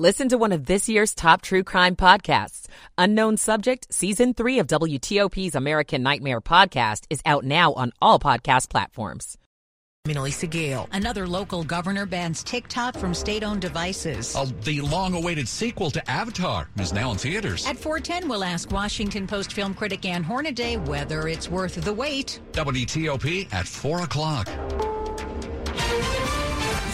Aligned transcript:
Listen 0.00 0.30
to 0.30 0.38
one 0.38 0.52
of 0.52 0.64
this 0.64 0.88
year's 0.88 1.14
top 1.14 1.42
true 1.42 1.62
crime 1.62 1.94
podcasts. 1.94 2.68
Unknown 2.96 3.36
Subject, 3.36 3.86
Season 3.92 4.32
3 4.32 4.60
of 4.60 4.66
WTOP's 4.66 5.54
American 5.54 6.02
Nightmare 6.02 6.40
podcast 6.40 7.04
is 7.10 7.20
out 7.26 7.44
now 7.44 7.74
on 7.74 7.92
all 8.00 8.18
podcast 8.18 8.70
platforms. 8.70 9.36
I'm 10.08 10.16
Elisa 10.16 10.46
Gale. 10.46 10.88
Another 10.92 11.26
local 11.26 11.64
governor 11.64 12.06
bans 12.06 12.42
TikTok 12.42 12.96
from 12.96 13.12
state-owned 13.12 13.60
devices. 13.60 14.34
Uh, 14.34 14.46
the 14.62 14.80
long-awaited 14.80 15.46
sequel 15.46 15.90
to 15.90 16.10
Avatar 16.10 16.70
is 16.78 16.94
now 16.94 17.10
in 17.10 17.18
theaters. 17.18 17.66
At 17.66 17.76
410, 17.76 18.26
we'll 18.26 18.42
ask 18.42 18.70
Washington 18.70 19.26
Post 19.26 19.52
film 19.52 19.74
critic 19.74 20.06
Ann 20.06 20.22
Hornaday 20.22 20.78
whether 20.78 21.28
it's 21.28 21.50
worth 21.50 21.74
the 21.74 21.92
wait. 21.92 22.40
WTOP 22.52 23.52
at 23.52 23.68
4 23.68 24.00
o'clock. 24.00 24.48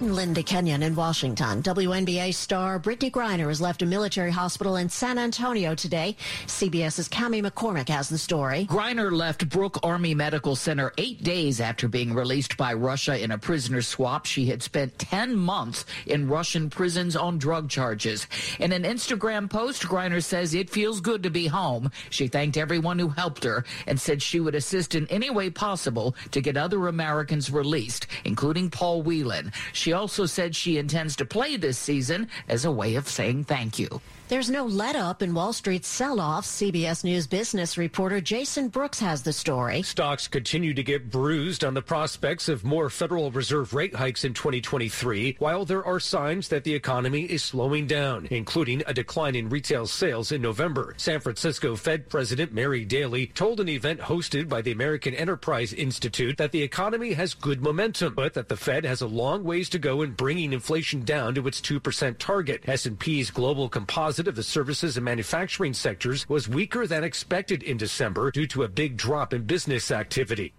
Linda 0.00 0.42
Kenyon 0.42 0.82
in 0.82 0.94
Washington. 0.94 1.62
WNBA 1.62 2.34
star 2.34 2.80
Brittney 2.80 3.10
Griner 3.10 3.48
has 3.48 3.60
left 3.60 3.80
a 3.82 3.86
military 3.86 4.30
hospital 4.30 4.76
in 4.76 4.88
San 4.88 5.18
Antonio 5.18 5.74
today. 5.74 6.16
CBS's 6.46 7.08
Cami 7.08 7.46
McCormick 7.46 7.88
has 7.88 8.08
the 8.08 8.18
story. 8.18 8.66
Griner 8.66 9.12
left 9.12 9.48
Brooke 9.48 9.78
Army 9.82 10.14
Medical 10.14 10.56
Center 10.56 10.92
eight 10.98 11.22
days 11.22 11.60
after 11.60 11.86
being 11.86 12.12
released 12.12 12.56
by 12.56 12.72
Russia 12.72 13.22
in 13.22 13.30
a 13.30 13.38
prisoner 13.38 13.82
swap. 13.82 14.26
She 14.26 14.46
had 14.46 14.62
spent 14.62 14.98
10 14.98 15.36
months 15.36 15.84
in 16.06 16.28
Russian 16.28 16.70
prisons 16.70 17.14
on 17.14 17.38
drug 17.38 17.68
charges. 17.70 18.26
In 18.58 18.72
an 18.72 18.82
Instagram 18.82 19.48
post, 19.48 19.82
Griner 19.84 20.22
says 20.22 20.54
it 20.54 20.70
feels 20.70 21.00
good 21.00 21.22
to 21.22 21.30
be 21.30 21.46
home. 21.46 21.90
She 22.10 22.26
thanked 22.26 22.56
everyone 22.56 22.98
who 22.98 23.08
helped 23.10 23.44
her 23.44 23.64
and 23.86 24.00
said 24.00 24.22
she 24.22 24.40
would 24.40 24.56
assist 24.56 24.94
in 24.94 25.06
any 25.06 25.30
way 25.30 25.50
possible 25.50 26.16
to 26.32 26.40
get 26.40 26.56
other 26.56 26.88
Americans 26.88 27.50
released, 27.50 28.08
including 28.24 28.70
Paul 28.70 29.02
Whelan. 29.02 29.52
She 29.72 29.83
also 29.92 30.26
said 30.26 30.56
she 30.56 30.78
intends 30.78 31.16
to 31.16 31.24
play 31.24 31.56
this 31.56 31.78
season 31.78 32.28
as 32.48 32.64
a 32.64 32.70
way 32.70 32.94
of 32.94 33.08
saying 33.08 33.44
thank 33.44 33.78
you. 33.78 34.00
There's 34.26 34.48
no 34.48 34.64
let 34.64 34.96
up 34.96 35.20
in 35.20 35.34
Wall 35.34 35.52
Street's 35.52 35.86
sell 35.86 36.18
off. 36.18 36.46
CBS 36.46 37.04
News 37.04 37.26
business 37.26 37.76
reporter 37.76 38.22
Jason 38.22 38.68
Brooks 38.68 38.98
has 38.98 39.22
the 39.22 39.34
story. 39.34 39.82
Stocks 39.82 40.28
continue 40.28 40.72
to 40.72 40.82
get 40.82 41.10
bruised 41.10 41.62
on 41.62 41.74
the 41.74 41.82
prospects 41.82 42.48
of 42.48 42.64
more 42.64 42.88
Federal 42.88 43.30
Reserve 43.30 43.74
rate 43.74 43.94
hikes 43.94 44.24
in 44.24 44.32
2023, 44.32 45.36
while 45.40 45.66
there 45.66 45.84
are 45.84 46.00
signs 46.00 46.48
that 46.48 46.64
the 46.64 46.72
economy 46.72 47.24
is 47.24 47.44
slowing 47.44 47.86
down, 47.86 48.26
including 48.30 48.82
a 48.86 48.94
decline 48.94 49.34
in 49.34 49.50
retail 49.50 49.86
sales 49.86 50.32
in 50.32 50.40
November. 50.40 50.94
San 50.96 51.20
Francisco 51.20 51.76
Fed 51.76 52.08
President 52.08 52.50
Mary 52.50 52.86
Daly 52.86 53.26
told 53.26 53.60
an 53.60 53.68
event 53.68 54.00
hosted 54.00 54.48
by 54.48 54.62
the 54.62 54.72
American 54.72 55.12
Enterprise 55.12 55.74
Institute 55.74 56.38
that 56.38 56.50
the 56.50 56.62
economy 56.62 57.12
has 57.12 57.34
good 57.34 57.60
momentum, 57.60 58.14
but 58.14 58.32
that 58.32 58.48
the 58.48 58.56
Fed 58.56 58.86
has 58.86 59.02
a 59.02 59.06
long 59.06 59.44
ways 59.44 59.68
to 59.68 59.78
go 59.78 60.00
in 60.00 60.12
bringing 60.12 60.54
inflation 60.54 61.02
down 61.02 61.34
to 61.34 61.46
its 61.46 61.60
2% 61.60 62.16
target. 62.16 62.62
S&P's 62.66 63.30
global 63.30 63.68
composite 63.68 64.14
of 64.28 64.36
the 64.36 64.42
services 64.42 64.96
and 64.96 65.04
manufacturing 65.04 65.74
sectors 65.74 66.28
was 66.28 66.48
weaker 66.48 66.86
than 66.86 67.04
expected 67.04 67.62
in 67.62 67.76
December 67.76 68.30
due 68.30 68.46
to 68.46 68.62
a 68.62 68.68
big 68.68 68.96
drop 68.96 69.34
in 69.34 69.42
business 69.42 69.90
activity. 69.90 70.52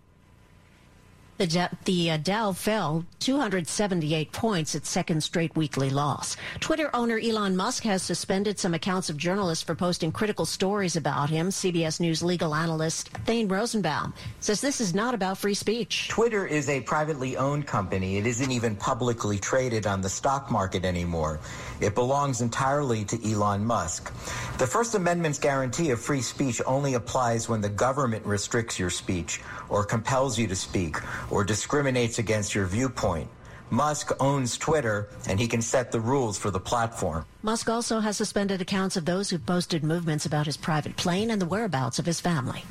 The, 1.37 1.69
the 1.83 2.11
uh, 2.11 2.17
Dow 2.17 2.53
fell 2.53 3.03
278 3.19 4.31
points, 4.31 4.73
its 4.73 4.87
second 4.87 5.21
straight 5.21 5.53
weekly 5.53 5.89
loss. 5.89 6.37
Twitter 6.61 6.89
owner 6.95 7.19
Elon 7.19 7.57
Musk 7.57 7.83
has 7.83 8.01
suspended 8.01 8.57
some 8.57 8.73
accounts 8.73 9.09
of 9.09 9.17
journalists 9.17 9.63
for 9.63 9.75
posting 9.75 10.13
critical 10.13 10.45
stories 10.45 10.95
about 10.95 11.29
him. 11.29 11.49
CBS 11.49 11.99
News 11.99 12.23
legal 12.23 12.55
analyst 12.55 13.09
Thane 13.25 13.49
Rosenbaum 13.49 14.13
says 14.39 14.61
this 14.61 14.79
is 14.79 14.95
not 14.95 15.13
about 15.13 15.37
free 15.37 15.53
speech. 15.53 16.07
Twitter 16.07 16.45
is 16.45 16.69
a 16.69 16.79
privately 16.79 17.35
owned 17.35 17.67
company. 17.67 18.17
It 18.17 18.25
isn't 18.25 18.51
even 18.51 18.77
publicly 18.77 19.37
traded 19.37 19.85
on 19.87 19.99
the 19.99 20.09
stock 20.09 20.49
market 20.49 20.85
anymore. 20.85 21.41
It 21.81 21.95
belongs 21.95 22.39
entirely 22.39 23.03
to 23.05 23.29
Elon 23.29 23.65
Musk. 23.65 24.13
The 24.57 24.67
First 24.67 24.95
Amendment's 24.95 25.39
guarantee 25.39 25.89
of 25.89 25.99
free 25.99 26.21
speech 26.21 26.61
only 26.65 26.93
applies 26.93 27.49
when 27.49 27.59
the 27.59 27.69
government 27.69 28.25
restricts 28.25 28.79
your 28.79 28.89
speech 28.89 29.41
or 29.67 29.83
compels 29.83 30.39
you 30.39 30.47
to 30.47 30.55
speak 30.55 30.95
or 31.29 31.43
discriminates 31.43 32.19
against 32.19 32.55
your 32.55 32.65
viewpoint. 32.65 33.29
Musk 33.69 34.11
owns 34.19 34.57
Twitter 34.57 35.09
and 35.27 35.39
he 35.39 35.47
can 35.47 35.61
set 35.61 35.91
the 35.91 35.99
rules 35.99 36.37
for 36.37 36.51
the 36.51 36.59
platform. 36.59 37.25
Musk 37.41 37.69
also 37.69 37.99
has 37.99 38.15
suspended 38.15 38.61
accounts 38.61 38.95
of 38.95 39.05
those 39.05 39.29
who 39.29 39.39
posted 39.39 39.83
movements 39.83 40.25
about 40.25 40.45
his 40.45 40.57
private 40.57 40.95
plane 40.95 41.31
and 41.31 41.41
the 41.41 41.47
whereabouts 41.47 41.97
of 41.97 42.05
his 42.05 42.21
family. 42.21 42.63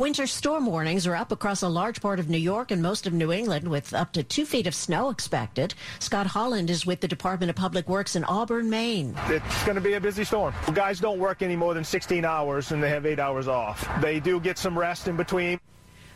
Winter 0.00 0.26
storm 0.26 0.64
warnings 0.64 1.06
are 1.06 1.14
up 1.14 1.30
across 1.30 1.60
a 1.60 1.68
large 1.68 2.00
part 2.00 2.18
of 2.18 2.30
New 2.30 2.38
York 2.38 2.70
and 2.70 2.82
most 2.82 3.06
of 3.06 3.12
New 3.12 3.30
England 3.30 3.68
with 3.68 3.92
up 3.92 4.14
to 4.14 4.22
two 4.22 4.46
feet 4.46 4.66
of 4.66 4.74
snow 4.74 5.10
expected. 5.10 5.74
Scott 5.98 6.26
Holland 6.26 6.70
is 6.70 6.86
with 6.86 7.02
the 7.02 7.08
Department 7.08 7.50
of 7.50 7.56
Public 7.56 7.86
Works 7.86 8.16
in 8.16 8.24
Auburn, 8.24 8.70
Maine. 8.70 9.14
It's 9.26 9.64
going 9.64 9.74
to 9.74 9.82
be 9.82 9.92
a 9.92 10.00
busy 10.00 10.24
storm. 10.24 10.54
Guys 10.72 11.00
don't 11.00 11.18
work 11.18 11.42
any 11.42 11.54
more 11.54 11.74
than 11.74 11.84
16 11.84 12.24
hours 12.24 12.72
and 12.72 12.82
they 12.82 12.88
have 12.88 13.04
eight 13.04 13.18
hours 13.18 13.46
off. 13.46 13.86
They 14.00 14.20
do 14.20 14.40
get 14.40 14.56
some 14.56 14.78
rest 14.78 15.06
in 15.06 15.18
between. 15.18 15.59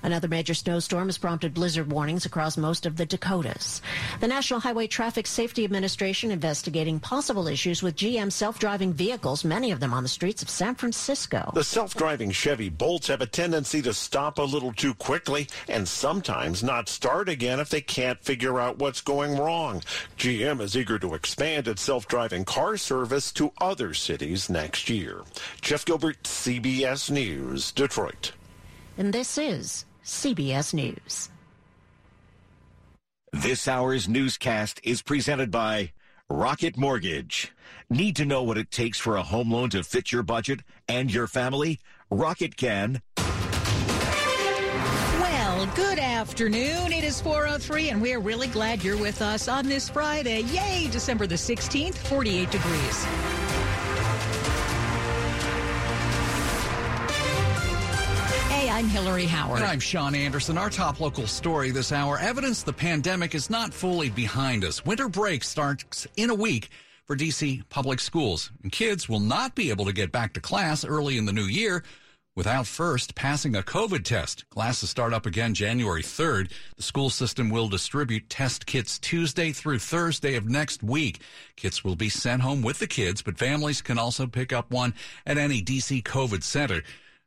Another 0.04 0.28
major 0.28 0.52
snowstorm 0.52 1.08
has 1.08 1.16
prompted 1.16 1.54
blizzard 1.54 1.90
warnings 1.90 2.26
across 2.26 2.58
most 2.58 2.84
of 2.84 2.98
the 2.98 3.06
Dakotas. 3.06 3.80
The 4.20 4.28
National 4.28 4.60
Highway 4.60 4.86
Traffic 4.86 5.26
Safety 5.26 5.64
Administration 5.64 6.30
investigating 6.30 7.00
possible 7.00 7.48
issues 7.48 7.82
with 7.82 7.96
GM 7.96 8.30
self-driving 8.30 8.92
vehicles, 8.92 9.44
many 9.44 9.70
of 9.70 9.80
them 9.80 9.94
on 9.94 10.02
the 10.02 10.08
streets 10.10 10.42
of 10.42 10.50
San 10.50 10.74
Francisco. 10.74 11.50
The 11.54 11.64
self-driving 11.64 12.32
Chevy 12.32 12.68
Bolts 12.68 13.08
have 13.08 13.22
a 13.22 13.26
tendency 13.26 13.80
to 13.80 13.94
stop 13.94 14.38
a 14.38 14.42
little 14.42 14.74
too 14.74 14.92
quickly 14.92 15.48
and 15.68 15.88
sometimes 15.88 16.62
not 16.62 16.90
start 16.90 17.30
again 17.30 17.58
if 17.58 17.70
they 17.70 17.80
can't 17.80 18.22
figure 18.22 18.60
out 18.60 18.78
what's 18.78 19.00
going 19.00 19.38
wrong. 19.38 19.80
GM 20.18 20.60
is 20.60 20.76
eager 20.76 20.98
to 20.98 21.14
expand 21.14 21.66
its 21.66 21.80
self-driving 21.80 22.44
car 22.44 22.76
service 22.76 23.32
to 23.32 23.52
other 23.58 23.94
cities 23.94 24.50
next 24.50 24.90
year. 24.90 25.22
Jeff 25.62 25.86
Gilbert, 25.86 26.22
CBS 26.24 27.10
News, 27.10 27.72
Detroit. 27.72 28.32
And 28.98 29.12
this 29.12 29.38
is 29.38 29.86
CBS 30.04 30.74
News. 30.74 31.30
This 33.32 33.66
hour's 33.66 34.08
newscast 34.08 34.80
is 34.84 35.02
presented 35.02 35.50
by 35.50 35.92
Rocket 36.28 36.76
Mortgage. 36.76 37.52
Need 37.90 38.16
to 38.16 38.24
know 38.24 38.42
what 38.42 38.58
it 38.58 38.70
takes 38.70 38.98
for 38.98 39.16
a 39.16 39.22
home 39.22 39.50
loan 39.50 39.70
to 39.70 39.82
fit 39.82 40.12
your 40.12 40.22
budget 40.22 40.60
and 40.88 41.12
your 41.12 41.26
family? 41.26 41.80
Rocket 42.10 42.56
can. 42.56 43.02
Well, 45.20 45.66
good 45.74 45.98
afternoon. 45.98 46.92
It 46.92 47.02
is 47.02 47.20
403, 47.22 47.88
and 47.88 48.02
we're 48.02 48.20
really 48.20 48.48
glad 48.48 48.84
you're 48.84 48.98
with 48.98 49.22
us 49.22 49.48
on 49.48 49.66
this 49.66 49.88
Friday. 49.88 50.42
Yay, 50.42 50.88
December 50.90 51.26
the 51.26 51.34
16th, 51.34 51.94
48 51.94 52.50
degrees. 52.50 53.06
Hillary 58.94 59.26
Howard. 59.26 59.56
And 59.56 59.66
I'm 59.66 59.80
Sean 59.80 60.14
Anderson. 60.14 60.56
Our 60.56 60.70
top 60.70 61.00
local 61.00 61.26
story 61.26 61.72
this 61.72 61.90
hour 61.90 62.16
evidence 62.16 62.62
the 62.62 62.72
pandemic 62.72 63.34
is 63.34 63.50
not 63.50 63.74
fully 63.74 64.08
behind 64.08 64.62
us. 64.62 64.86
Winter 64.86 65.08
break 65.08 65.42
starts 65.42 66.06
in 66.16 66.30
a 66.30 66.34
week 66.34 66.68
for 67.04 67.16
D.C. 67.16 67.64
public 67.70 67.98
schools, 67.98 68.52
and 68.62 68.70
kids 68.70 69.08
will 69.08 69.18
not 69.18 69.56
be 69.56 69.70
able 69.70 69.84
to 69.86 69.92
get 69.92 70.12
back 70.12 70.32
to 70.34 70.40
class 70.40 70.84
early 70.84 71.18
in 71.18 71.24
the 71.24 71.32
new 71.32 71.42
year 71.42 71.82
without 72.36 72.68
first 72.68 73.16
passing 73.16 73.56
a 73.56 73.62
COVID 73.62 74.04
test. 74.04 74.48
Classes 74.50 74.90
start 74.90 75.12
up 75.12 75.26
again 75.26 75.54
January 75.54 76.02
3rd. 76.02 76.52
The 76.76 76.82
school 76.84 77.10
system 77.10 77.50
will 77.50 77.68
distribute 77.68 78.30
test 78.30 78.64
kits 78.64 79.00
Tuesday 79.00 79.50
through 79.50 79.80
Thursday 79.80 80.36
of 80.36 80.48
next 80.48 80.84
week. 80.84 81.20
Kits 81.56 81.82
will 81.82 81.96
be 81.96 82.08
sent 82.08 82.42
home 82.42 82.62
with 82.62 82.78
the 82.78 82.86
kids, 82.86 83.22
but 83.22 83.38
families 83.38 83.82
can 83.82 83.98
also 83.98 84.28
pick 84.28 84.52
up 84.52 84.70
one 84.70 84.94
at 85.26 85.36
any 85.36 85.60
DC 85.60 86.04
COVID 86.04 86.44
center. 86.44 86.84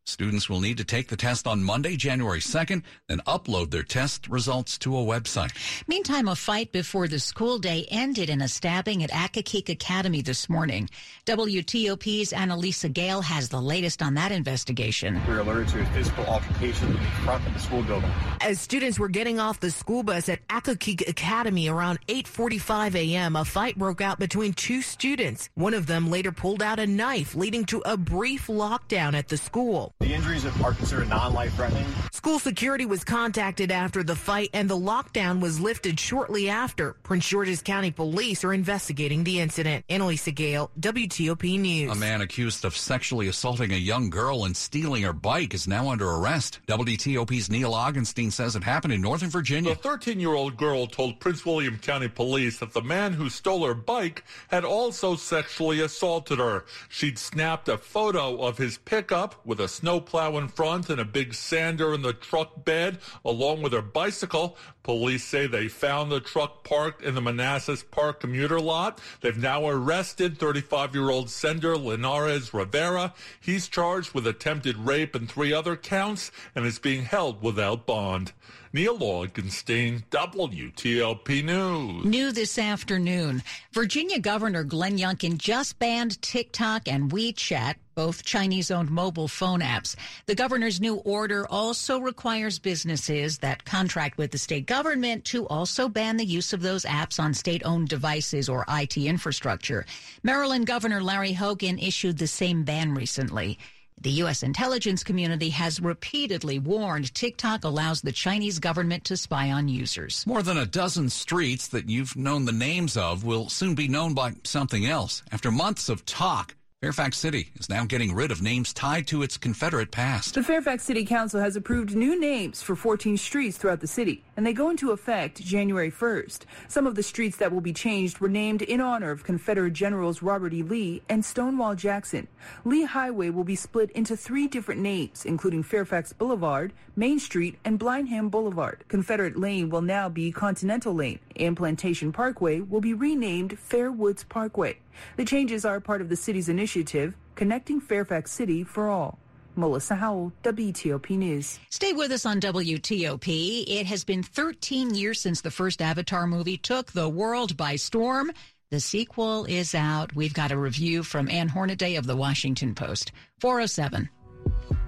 Students 0.07 0.49
will 0.49 0.61
need 0.61 0.77
to 0.77 0.85
take 0.85 1.09
the 1.09 1.17
test 1.17 1.47
on 1.47 1.61
Monday, 1.61 1.97
January 1.97 2.39
2nd, 2.39 2.81
then 3.09 3.19
upload 3.27 3.71
their 3.71 3.83
test 3.83 4.29
results 4.29 4.77
to 4.77 4.97
a 4.97 5.01
website. 5.01 5.51
Meantime, 5.85 6.29
a 6.29 6.35
fight 6.35 6.71
before 6.71 7.09
the 7.09 7.19
school 7.19 7.59
day 7.59 7.85
ended 7.91 8.29
in 8.29 8.41
a 8.41 8.47
stabbing 8.47 9.03
at 9.03 9.11
Accokeek 9.11 9.67
Academy 9.67 10.21
this 10.21 10.47
morning. 10.47 10.89
WTOP's 11.25 12.31
Annalisa 12.31 12.91
Gale 12.91 13.19
has 13.19 13.49
the 13.49 13.59
latest 13.59 14.01
on 14.01 14.13
that 14.13 14.31
investigation. 14.31 15.21
We 15.27 15.33
were 15.33 15.41
alerted 15.41 15.67
to 15.69 15.81
a 15.81 15.85
physical 15.87 16.25
altercation 16.25 16.87
in 16.87 16.93
the 16.93 17.09
front 17.25 17.45
of 17.45 17.53
the 17.53 17.59
school 17.59 17.83
building. 17.83 18.09
As 18.39 18.61
students 18.61 18.97
were 18.97 19.09
getting 19.09 19.41
off 19.41 19.59
the 19.59 19.71
school 19.71 20.03
bus 20.03 20.29
at 20.29 20.47
Accokeek 20.47 21.05
Academy 21.09 21.67
around 21.67 21.99
8.45 22.07 22.95
a.m., 22.95 23.35
a 23.35 23.43
fight 23.43 23.77
broke 23.77 23.99
out 23.99 24.19
between 24.19 24.53
two 24.53 24.81
students. 24.81 25.49
One 25.55 25.73
of 25.73 25.85
them 25.85 26.09
later 26.09 26.31
pulled 26.31 26.63
out 26.63 26.79
a 26.79 26.87
knife, 26.87 27.35
leading 27.35 27.65
to 27.65 27.81
a 27.81 27.97
brief 27.97 28.47
lockdown 28.47 29.13
at 29.13 29.27
the 29.27 29.35
school. 29.35 29.93
The 29.99 30.13
injuries 30.13 30.45
in 30.45 30.51
Parkinson 30.51 30.67
are 30.67 30.73
considered 30.73 31.09
non-life 31.09 31.55
threatening. 31.55 31.85
School 32.11 32.37
security 32.37 32.85
was 32.85 33.03
contacted 33.03 33.71
after 33.71 34.03
the 34.03 34.15
fight 34.15 34.51
and 34.53 34.69
the 34.69 34.77
lockdown 34.77 35.39
was 35.39 35.59
lifted 35.59 35.99
shortly 35.99 36.49
after. 36.49 36.93
Prince 37.01 37.27
George's 37.27 37.63
County 37.63 37.89
Police 37.89 38.43
are 38.43 38.53
investigating 38.53 39.23
the 39.23 39.39
incident. 39.39 39.85
Annalisa 39.89 40.33
Gale, 40.33 40.69
WTOP 40.79 41.59
News. 41.59 41.91
A 41.91 41.95
man 41.95 42.21
accused 42.21 42.63
of 42.63 42.77
sexually 42.77 43.27
assaulting 43.27 43.71
a 43.71 43.77
young 43.77 44.11
girl 44.11 44.45
and 44.45 44.55
stealing 44.55 45.01
her 45.01 45.13
bike 45.13 45.55
is 45.55 45.67
now 45.67 45.89
under 45.89 46.07
arrest. 46.09 46.59
WTOP's 46.67 47.49
Neil 47.49 47.71
Augenstein 47.71 48.31
says 48.31 48.55
it 48.55 48.63
happened 48.63 48.93
in 48.93 49.01
Northern 49.01 49.29
Virginia. 49.31 49.71
The 49.73 49.81
13 49.81 50.19
year 50.19 50.33
old 50.33 50.57
girl 50.57 50.85
told 50.85 51.19
Prince 51.19 51.43
William 51.43 51.79
County 51.79 52.07
Police 52.07 52.59
that 52.59 52.73
the 52.73 52.83
man 52.83 53.13
who 53.13 53.29
stole 53.29 53.65
her 53.65 53.73
bike 53.73 54.23
had 54.49 54.63
also 54.63 55.15
sexually 55.15 55.79
assaulted 55.79 56.37
her. 56.37 56.65
She'd 56.87 57.17
snapped 57.17 57.67
a 57.67 57.79
photo 57.79 58.37
of 58.37 58.59
his 58.59 58.77
pickup 58.77 59.43
with 59.43 59.59
a 59.59 59.67
snowplow 59.87 60.37
in 60.37 60.49
front 60.49 60.89
and 60.89 60.99
a 60.99 61.05
big 61.05 61.33
sander 61.33 61.93
in 61.93 62.01
the 62.01 62.11
truck 62.11 62.65
bed, 62.65 62.97
along 63.23 63.61
with 63.61 63.71
her 63.71 63.81
bicycle. 63.81 64.57
Police 64.83 65.23
say 65.23 65.47
they 65.47 65.69
found 65.69 66.11
the 66.11 66.19
truck 66.19 66.65
parked 66.65 67.01
in 67.01 67.15
the 67.15 67.21
Manassas 67.21 67.83
Park 67.83 68.19
commuter 68.19 68.59
lot. 68.59 68.99
They've 69.21 69.37
now 69.37 69.65
arrested 69.65 70.37
35 70.39 70.93
year 70.93 71.09
old 71.09 71.29
sender 71.29 71.77
Linares 71.77 72.53
Rivera. 72.53 73.13
He's 73.39 73.69
charged 73.69 74.13
with 74.13 74.27
attempted 74.27 74.75
rape 74.75 75.15
and 75.15 75.31
three 75.31 75.53
other 75.53 75.77
counts 75.77 76.31
and 76.53 76.65
is 76.65 76.79
being 76.79 77.03
held 77.05 77.41
without 77.41 77.85
bond. 77.85 78.33
Neil 78.73 78.99
Augenstein, 78.99 80.03
WTOP 80.09 81.43
News. 81.45 82.05
New 82.05 82.33
this 82.33 82.59
afternoon, 82.59 83.41
Virginia 83.71 84.19
Governor 84.19 84.65
Glenn 84.65 84.97
Youngkin 84.97 85.37
just 85.37 85.79
banned 85.79 86.21
TikTok 86.21 86.87
and 86.87 87.09
WeChat, 87.09 87.75
both 87.97 88.23
Chinese 88.23 88.69
owned 88.69 88.91
mobile 88.91 89.27
phone 89.27 89.59
apps. 89.59 89.95
The 90.27 90.35
governor's 90.35 90.79
new 90.79 90.97
order 90.97 91.47
also 91.49 91.97
requires 91.99 92.59
businesses 92.59 93.39
that 93.39 93.65
contract 93.65 94.19
with 94.19 94.29
the 94.29 94.37
state 94.37 94.67
government 94.67 95.25
to 95.25 95.47
also 95.47 95.89
ban 95.89 96.17
the 96.17 96.23
use 96.23 96.53
of 96.53 96.61
those 96.61 96.85
apps 96.85 97.19
on 97.19 97.33
state 97.33 97.63
owned 97.65 97.89
devices 97.89 98.49
or 98.49 98.65
IT 98.69 98.97
infrastructure. 98.97 99.83
Maryland 100.21 100.67
Governor 100.67 101.01
Larry 101.01 101.33
Hogan 101.33 101.79
issued 101.79 102.19
the 102.19 102.27
same 102.27 102.63
ban 102.63 102.93
recently. 102.93 103.57
The 103.99 104.11
U.S. 104.11 104.43
intelligence 104.43 105.03
community 105.03 105.49
has 105.49 105.79
repeatedly 105.79 106.59
warned 106.59 107.11
TikTok 107.15 107.63
allows 107.63 108.01
the 108.01 108.11
Chinese 108.11 108.59
government 108.59 109.05
to 109.05 109.17
spy 109.17 109.49
on 109.49 109.67
users. 109.67 110.23
More 110.27 110.43
than 110.43 110.59
a 110.59 110.67
dozen 110.67 111.09
streets 111.09 111.67
that 111.69 111.89
you've 111.89 112.15
known 112.15 112.45
the 112.45 112.51
names 112.51 112.95
of 112.95 113.23
will 113.23 113.49
soon 113.49 113.73
be 113.73 113.87
known 113.87 114.13
by 114.13 114.33
something 114.43 114.85
else. 114.85 115.23
After 115.31 115.49
months 115.49 115.89
of 115.89 116.05
talk, 116.05 116.53
Fairfax 116.83 117.17
City 117.17 117.49
is 117.55 117.69
now 117.69 117.85
getting 117.85 118.13
rid 118.13 118.29
of 118.29 118.43
names 118.43 118.71
tied 118.71 119.07
to 119.07 119.23
its 119.23 119.35
Confederate 119.35 119.89
past. 119.89 120.35
The 120.35 120.43
Fairfax 120.43 120.83
City 120.83 121.05
Council 121.05 121.41
has 121.41 121.55
approved 121.55 121.95
new 121.95 122.19
names 122.19 122.61
for 122.61 122.75
14 122.75 123.17
streets 123.17 123.57
throughout 123.57 123.79
the 123.79 123.87
city, 123.87 124.23
and 124.37 124.45
they 124.45 124.53
go 124.53 124.69
into 124.69 124.91
effect 124.91 125.41
January 125.41 125.89
1st. 125.89 126.41
Some 126.67 126.85
of 126.85 126.93
the 126.93 127.01
streets 127.01 127.37
that 127.37 127.51
will 127.51 127.61
be 127.61 127.73
changed 127.73 128.19
were 128.19 128.29
named 128.29 128.61
in 128.61 128.79
honor 128.79 129.09
of 129.09 129.23
Confederate 129.23 129.73
Generals 129.73 130.21
Robert 130.21 130.53
E. 130.53 130.61
Lee 130.61 131.01
and 131.09 131.25
Stonewall 131.25 131.73
Jackson. 131.73 132.27
Lee 132.63 132.83
Highway 132.83 133.31
will 133.31 133.43
be 133.43 133.55
split 133.55 133.89
into 133.93 134.15
three 134.15 134.47
different 134.47 134.79
names, 134.79 135.25
including 135.25 135.63
Fairfax 135.63 136.13
Boulevard, 136.13 136.73
Main 136.95 137.17
Street, 137.17 137.57
and 137.65 137.79
Blindham 137.79 138.29
Boulevard. 138.29 138.83
Confederate 138.87 139.35
Lane 139.35 139.71
will 139.71 139.81
now 139.81 140.09
be 140.09 140.31
Continental 140.31 140.93
Lane, 140.93 141.17
and 141.35 141.57
Plantation 141.57 142.11
Parkway 142.11 142.59
will 142.59 142.81
be 142.81 142.93
renamed 142.93 143.57
Fairwoods 143.57 144.29
Parkway. 144.29 144.77
The 145.15 145.25
changes 145.25 145.65
are 145.65 145.79
part 145.79 146.01
of 146.01 146.09
the 146.09 146.15
city's 146.15 146.49
initiative, 146.49 147.15
Connecting 147.35 147.79
Fairfax 147.79 148.31
City 148.31 148.63
for 148.63 148.89
All. 148.89 149.19
Melissa 149.55 149.95
Howell, 149.95 150.31
WTOP 150.43 151.17
News. 151.17 151.59
Stay 151.69 151.93
with 151.93 152.11
us 152.11 152.25
on 152.25 152.39
WTOP. 152.39 153.65
It 153.67 153.87
has 153.87 154.03
been 154.03 154.23
13 154.23 154.93
years 154.93 155.19
since 155.19 155.41
the 155.41 155.51
first 155.51 155.81
Avatar 155.81 156.27
movie 156.27 156.57
took 156.57 156.91
the 156.91 157.09
world 157.09 157.57
by 157.57 157.75
storm. 157.75 158.31
The 158.69 158.79
sequel 158.79 159.45
is 159.45 159.73
out. 159.73 160.15
We've 160.15 160.33
got 160.33 160.51
a 160.51 160.57
review 160.57 161.01
from 161.01 161.29
Ann 161.29 161.47
Hornaday 161.47 161.95
of 161.95 162.05
the 162.05 162.15
Washington 162.15 162.75
Post. 162.75 163.11
407. 163.39 164.09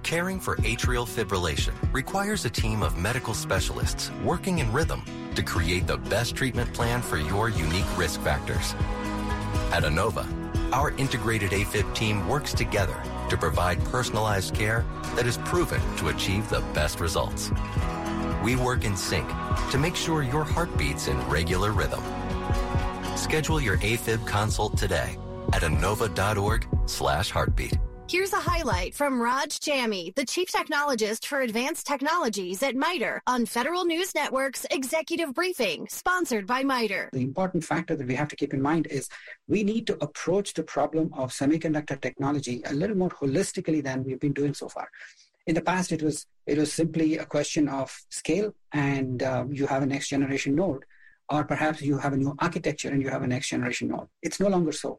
Caring 0.02 0.40
for 0.40 0.56
atrial 0.56 1.06
fibrillation 1.06 1.72
requires 1.92 2.44
a 2.44 2.50
team 2.50 2.82
of 2.82 2.98
medical 2.98 3.34
specialists 3.34 4.10
working 4.24 4.58
in 4.58 4.72
rhythm 4.72 5.02
to 5.34 5.42
create 5.42 5.86
the 5.86 5.96
best 5.96 6.34
treatment 6.34 6.72
plan 6.72 7.02
for 7.02 7.16
your 7.16 7.48
unique 7.48 7.98
risk 7.98 8.20
factors. 8.20 8.74
At 9.72 9.84
Inova, 9.84 10.26
our 10.72 10.90
integrated 10.96 11.52
AFib 11.52 11.94
team 11.94 12.26
works 12.26 12.52
together 12.52 13.00
to 13.28 13.36
provide 13.36 13.84
personalized 13.84 14.52
care 14.54 14.84
that 15.14 15.26
is 15.26 15.38
proven 15.38 15.80
to 15.98 16.08
achieve 16.08 16.48
the 16.48 16.60
best 16.74 16.98
results. 16.98 17.52
We 18.42 18.56
work 18.56 18.84
in 18.84 18.96
sync 18.96 19.28
to 19.70 19.78
make 19.78 19.94
sure 19.94 20.22
your 20.22 20.42
heart 20.42 20.76
beats 20.76 21.06
in 21.06 21.16
regular 21.28 21.70
rhythm. 21.70 22.02
Schedule 23.16 23.60
your 23.60 23.78
AFib 23.78 24.26
consult 24.26 24.76
today 24.76 25.16
at 25.52 25.62
inova.org 25.62 26.66
slash 26.86 27.30
heartbeat. 27.30 27.78
Here's 28.10 28.32
a 28.32 28.40
highlight 28.40 28.92
from 28.92 29.22
Raj 29.22 29.60
Jammy, 29.60 30.12
the 30.16 30.24
Chief 30.24 30.50
Technologist 30.50 31.24
for 31.24 31.42
Advanced 31.42 31.86
Technologies 31.86 32.60
at 32.60 32.74
MITRE 32.74 33.22
on 33.28 33.46
Federal 33.46 33.84
News 33.84 34.16
Network's 34.16 34.66
Executive 34.72 35.32
Briefing, 35.32 35.86
sponsored 35.88 36.44
by 36.44 36.64
MITRE. 36.64 37.10
The 37.12 37.22
important 37.22 37.62
factor 37.62 37.94
that 37.94 38.08
we 38.08 38.16
have 38.16 38.26
to 38.26 38.34
keep 38.34 38.52
in 38.52 38.60
mind 38.60 38.88
is 38.88 39.08
we 39.46 39.62
need 39.62 39.86
to 39.86 40.02
approach 40.02 40.54
the 40.54 40.64
problem 40.64 41.14
of 41.14 41.30
semiconductor 41.30 42.00
technology 42.00 42.62
a 42.66 42.72
little 42.72 42.96
more 42.96 43.10
holistically 43.10 43.80
than 43.80 44.02
we've 44.02 44.18
been 44.18 44.32
doing 44.32 44.54
so 44.54 44.68
far. 44.68 44.90
In 45.46 45.54
the 45.54 45.62
past, 45.62 45.92
it 45.92 46.02
was 46.02 46.26
it 46.48 46.58
was 46.58 46.72
simply 46.72 47.18
a 47.18 47.24
question 47.24 47.68
of 47.68 47.96
scale, 48.08 48.52
and 48.72 49.22
uh, 49.22 49.44
you 49.48 49.68
have 49.68 49.84
a 49.84 49.86
next 49.86 50.08
generation 50.08 50.56
node, 50.56 50.84
or 51.28 51.44
perhaps 51.44 51.80
you 51.80 51.96
have 51.98 52.12
a 52.12 52.16
new 52.16 52.34
architecture 52.40 52.88
and 52.88 53.00
you 53.02 53.08
have 53.08 53.22
a 53.22 53.28
next 53.28 53.50
generation 53.50 53.86
node. 53.86 54.08
It's 54.20 54.40
no 54.40 54.48
longer 54.48 54.72
so. 54.72 54.98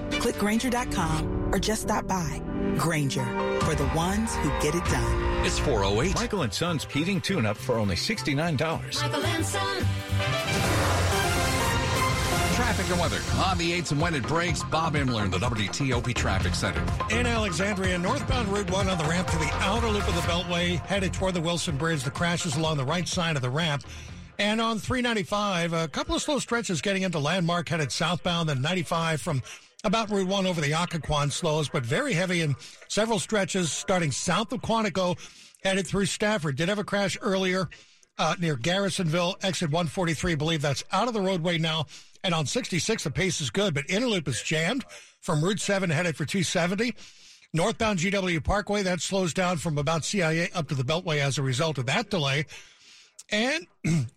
click 0.21 0.37
Grainger.com, 0.37 1.51
or 1.51 1.57
just 1.57 1.81
stop 1.81 2.07
by. 2.07 2.41
Grainger, 2.77 3.25
for 3.61 3.73
the 3.73 3.89
ones 3.95 4.35
who 4.35 4.49
get 4.61 4.75
it 4.75 4.85
done. 4.85 5.45
It's 5.45 5.57
408. 5.57 6.15
Michael 6.15 6.43
and 6.43 6.53
Son's 6.53 6.85
heating 6.85 7.19
tune 7.19 7.47
up 7.47 7.57
for 7.57 7.75
only 7.75 7.95
$69. 7.95 8.37
Michael 9.01 9.25
and 9.25 9.43
Son. 9.43 9.77
Traffic 12.53 12.87
and 12.91 12.99
weather 12.99 13.19
on 13.43 13.57
the 13.57 13.71
8s 13.71 13.91
and 13.91 13.99
when 13.99 14.13
it 14.13 14.21
breaks. 14.27 14.61
Bob 14.61 14.95
Inman 14.95 15.25
in 15.25 15.31
the 15.31 15.39
WTOP 15.39 16.13
Traffic 16.13 16.53
Center. 16.53 16.83
In 17.09 17.25
Alexandria, 17.25 17.97
northbound 17.97 18.47
Route 18.49 18.69
1 18.69 18.89
on 18.89 18.97
the 18.99 19.03
ramp 19.05 19.27
to 19.27 19.37
the 19.37 19.49
outer 19.55 19.87
loop 19.87 20.07
of 20.07 20.13
the 20.13 20.21
Beltway, 20.21 20.77
headed 20.85 21.13
toward 21.13 21.33
the 21.33 21.41
Wilson 21.41 21.77
Bridge. 21.77 22.03
The 22.03 22.11
crash 22.11 22.45
is 22.45 22.55
along 22.55 22.77
the 22.77 22.85
right 22.85 23.07
side 23.07 23.37
of 23.37 23.41
the 23.41 23.49
ramp. 23.49 23.83
And 24.37 24.61
on 24.61 24.77
395, 24.77 25.73
a 25.73 25.87
couple 25.87 26.15
of 26.15 26.21
slow 26.21 26.39
stretches 26.39 26.81
getting 26.81 27.01
into 27.01 27.19
Landmark, 27.19 27.69
headed 27.69 27.91
southbound, 27.91 28.49
then 28.49 28.61
95 28.61 29.21
from 29.21 29.41
about 29.83 30.09
Route 30.09 30.27
1 30.27 30.45
over 30.45 30.61
the 30.61 30.71
Occoquan 30.71 31.31
slows, 31.31 31.69
but 31.69 31.85
very 31.85 32.13
heavy 32.13 32.41
in 32.41 32.55
several 32.87 33.19
stretches 33.19 33.71
starting 33.71 34.11
south 34.11 34.51
of 34.51 34.61
Quantico, 34.61 35.17
headed 35.63 35.87
through 35.87 36.05
Stafford. 36.05 36.55
Did 36.55 36.69
have 36.69 36.79
a 36.79 36.83
crash 36.83 37.17
earlier 37.21 37.69
uh, 38.17 38.35
near 38.39 38.55
Garrisonville, 38.55 39.35
exit 39.43 39.69
143. 39.69 40.35
believe 40.35 40.61
that's 40.61 40.83
out 40.91 41.07
of 41.07 41.13
the 41.13 41.21
roadway 41.21 41.57
now. 41.57 41.85
And 42.23 42.33
on 42.33 42.45
66, 42.45 43.03
the 43.03 43.11
pace 43.11 43.41
is 43.41 43.49
good, 43.49 43.73
but 43.73 43.87
Interloop 43.87 44.27
is 44.27 44.41
jammed 44.43 44.85
from 45.21 45.43
Route 45.43 45.59
7 45.59 45.89
headed 45.89 46.15
for 46.15 46.25
270. 46.25 46.93
Northbound 47.53 47.99
GW 47.99 48.43
Parkway, 48.43 48.83
that 48.83 49.01
slows 49.01 49.33
down 49.33 49.57
from 49.57 49.77
about 49.77 50.05
CIA 50.05 50.49
up 50.53 50.69
to 50.69 50.75
the 50.75 50.83
Beltway 50.83 51.17
as 51.17 51.37
a 51.37 51.43
result 51.43 51.77
of 51.77 51.87
that 51.87 52.09
delay. 52.09 52.45
And 53.29 53.67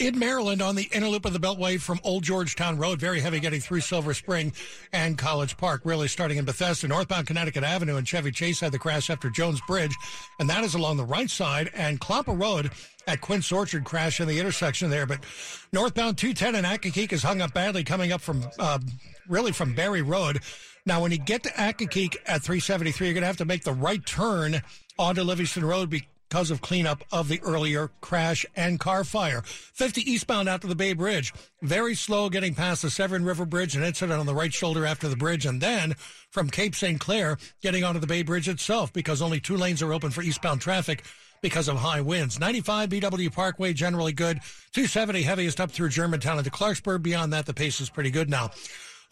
in 0.00 0.18
Maryland 0.18 0.62
on 0.62 0.76
the 0.76 0.88
inner 0.92 1.08
loop 1.08 1.26
of 1.26 1.34
the 1.34 1.38
Beltway 1.38 1.78
from 1.78 2.00
Old 2.02 2.24
Georgetown 2.24 2.78
Road, 2.78 2.98
very 2.98 3.20
heavy 3.20 3.38
getting 3.38 3.60
through 3.60 3.80
Silver 3.80 4.14
Spring 4.14 4.50
and 4.94 5.18
College 5.18 5.58
Park, 5.58 5.82
really 5.84 6.08
starting 6.08 6.38
in 6.38 6.46
Bethesda. 6.46 6.88
Northbound 6.88 7.26
Connecticut 7.26 7.62
Avenue 7.62 7.96
and 7.96 8.08
Chevy 8.08 8.30
Chase 8.30 8.60
had 8.60 8.72
the 8.72 8.78
crash 8.78 9.10
after 9.10 9.28
Jones 9.28 9.60
Bridge, 9.68 9.94
and 10.38 10.48
that 10.48 10.64
is 10.64 10.74
along 10.74 10.96
the 10.96 11.04
right 11.04 11.28
side. 11.28 11.70
And 11.74 12.00
Clopper 12.00 12.32
Road 12.32 12.70
at 13.06 13.20
Quince 13.20 13.52
Orchard 13.52 13.84
crash 13.84 14.20
in 14.20 14.26
the 14.26 14.38
intersection 14.38 14.88
there. 14.88 15.04
But 15.04 15.20
northbound 15.70 16.16
210 16.16 16.54
in 16.54 16.64
Accokeek 16.64 17.12
is 17.12 17.22
hung 17.22 17.42
up 17.42 17.52
badly 17.52 17.84
coming 17.84 18.10
up 18.10 18.22
from 18.22 18.46
uh, 18.58 18.78
really 19.28 19.52
from 19.52 19.74
Berry 19.74 20.02
Road. 20.02 20.40
Now, 20.86 21.02
when 21.02 21.12
you 21.12 21.18
get 21.18 21.42
to 21.42 21.50
Accokeek 21.50 22.16
at 22.24 22.42
373, 22.42 23.06
you're 23.06 23.14
going 23.14 23.20
to 23.20 23.26
have 23.26 23.36
to 23.36 23.44
make 23.44 23.64
the 23.64 23.74
right 23.74 24.04
turn 24.06 24.62
onto 24.98 25.22
Livingston 25.22 25.64
Road. 25.64 25.90
Because 26.30 26.52
of 26.52 26.60
cleanup 26.60 27.02
of 27.10 27.26
the 27.26 27.40
earlier 27.42 27.90
crash 28.00 28.46
and 28.54 28.78
car 28.78 29.02
fire. 29.02 29.42
50 29.42 30.08
eastbound 30.08 30.48
out 30.48 30.60
to 30.60 30.68
the 30.68 30.76
Bay 30.76 30.92
Bridge. 30.92 31.34
Very 31.60 31.96
slow 31.96 32.30
getting 32.30 32.54
past 32.54 32.82
the 32.82 32.90
Severn 32.90 33.24
River 33.24 33.44
Bridge, 33.44 33.74
an 33.74 33.82
incident 33.82 34.20
on 34.20 34.26
the 34.26 34.34
right 34.34 34.54
shoulder 34.54 34.86
after 34.86 35.08
the 35.08 35.16
bridge, 35.16 35.44
and 35.44 35.60
then 35.60 35.96
from 36.30 36.48
Cape 36.48 36.76
St. 36.76 37.00
Clair 37.00 37.36
getting 37.62 37.82
onto 37.82 37.98
the 37.98 38.06
Bay 38.06 38.22
Bridge 38.22 38.48
itself 38.48 38.92
because 38.92 39.20
only 39.20 39.40
two 39.40 39.56
lanes 39.56 39.82
are 39.82 39.92
open 39.92 40.12
for 40.12 40.22
eastbound 40.22 40.60
traffic 40.60 41.02
because 41.42 41.66
of 41.66 41.76
high 41.76 42.00
winds. 42.00 42.38
95 42.38 42.90
BW 42.90 43.32
Parkway, 43.32 43.72
generally 43.72 44.12
good. 44.12 44.36
270 44.72 45.22
heaviest 45.22 45.60
up 45.60 45.72
through 45.72 45.88
Germantown 45.88 46.38
into 46.38 46.50
Clarksburg. 46.50 47.02
Beyond 47.02 47.32
that, 47.32 47.46
the 47.46 47.54
pace 47.54 47.80
is 47.80 47.90
pretty 47.90 48.12
good 48.12 48.30
now. 48.30 48.50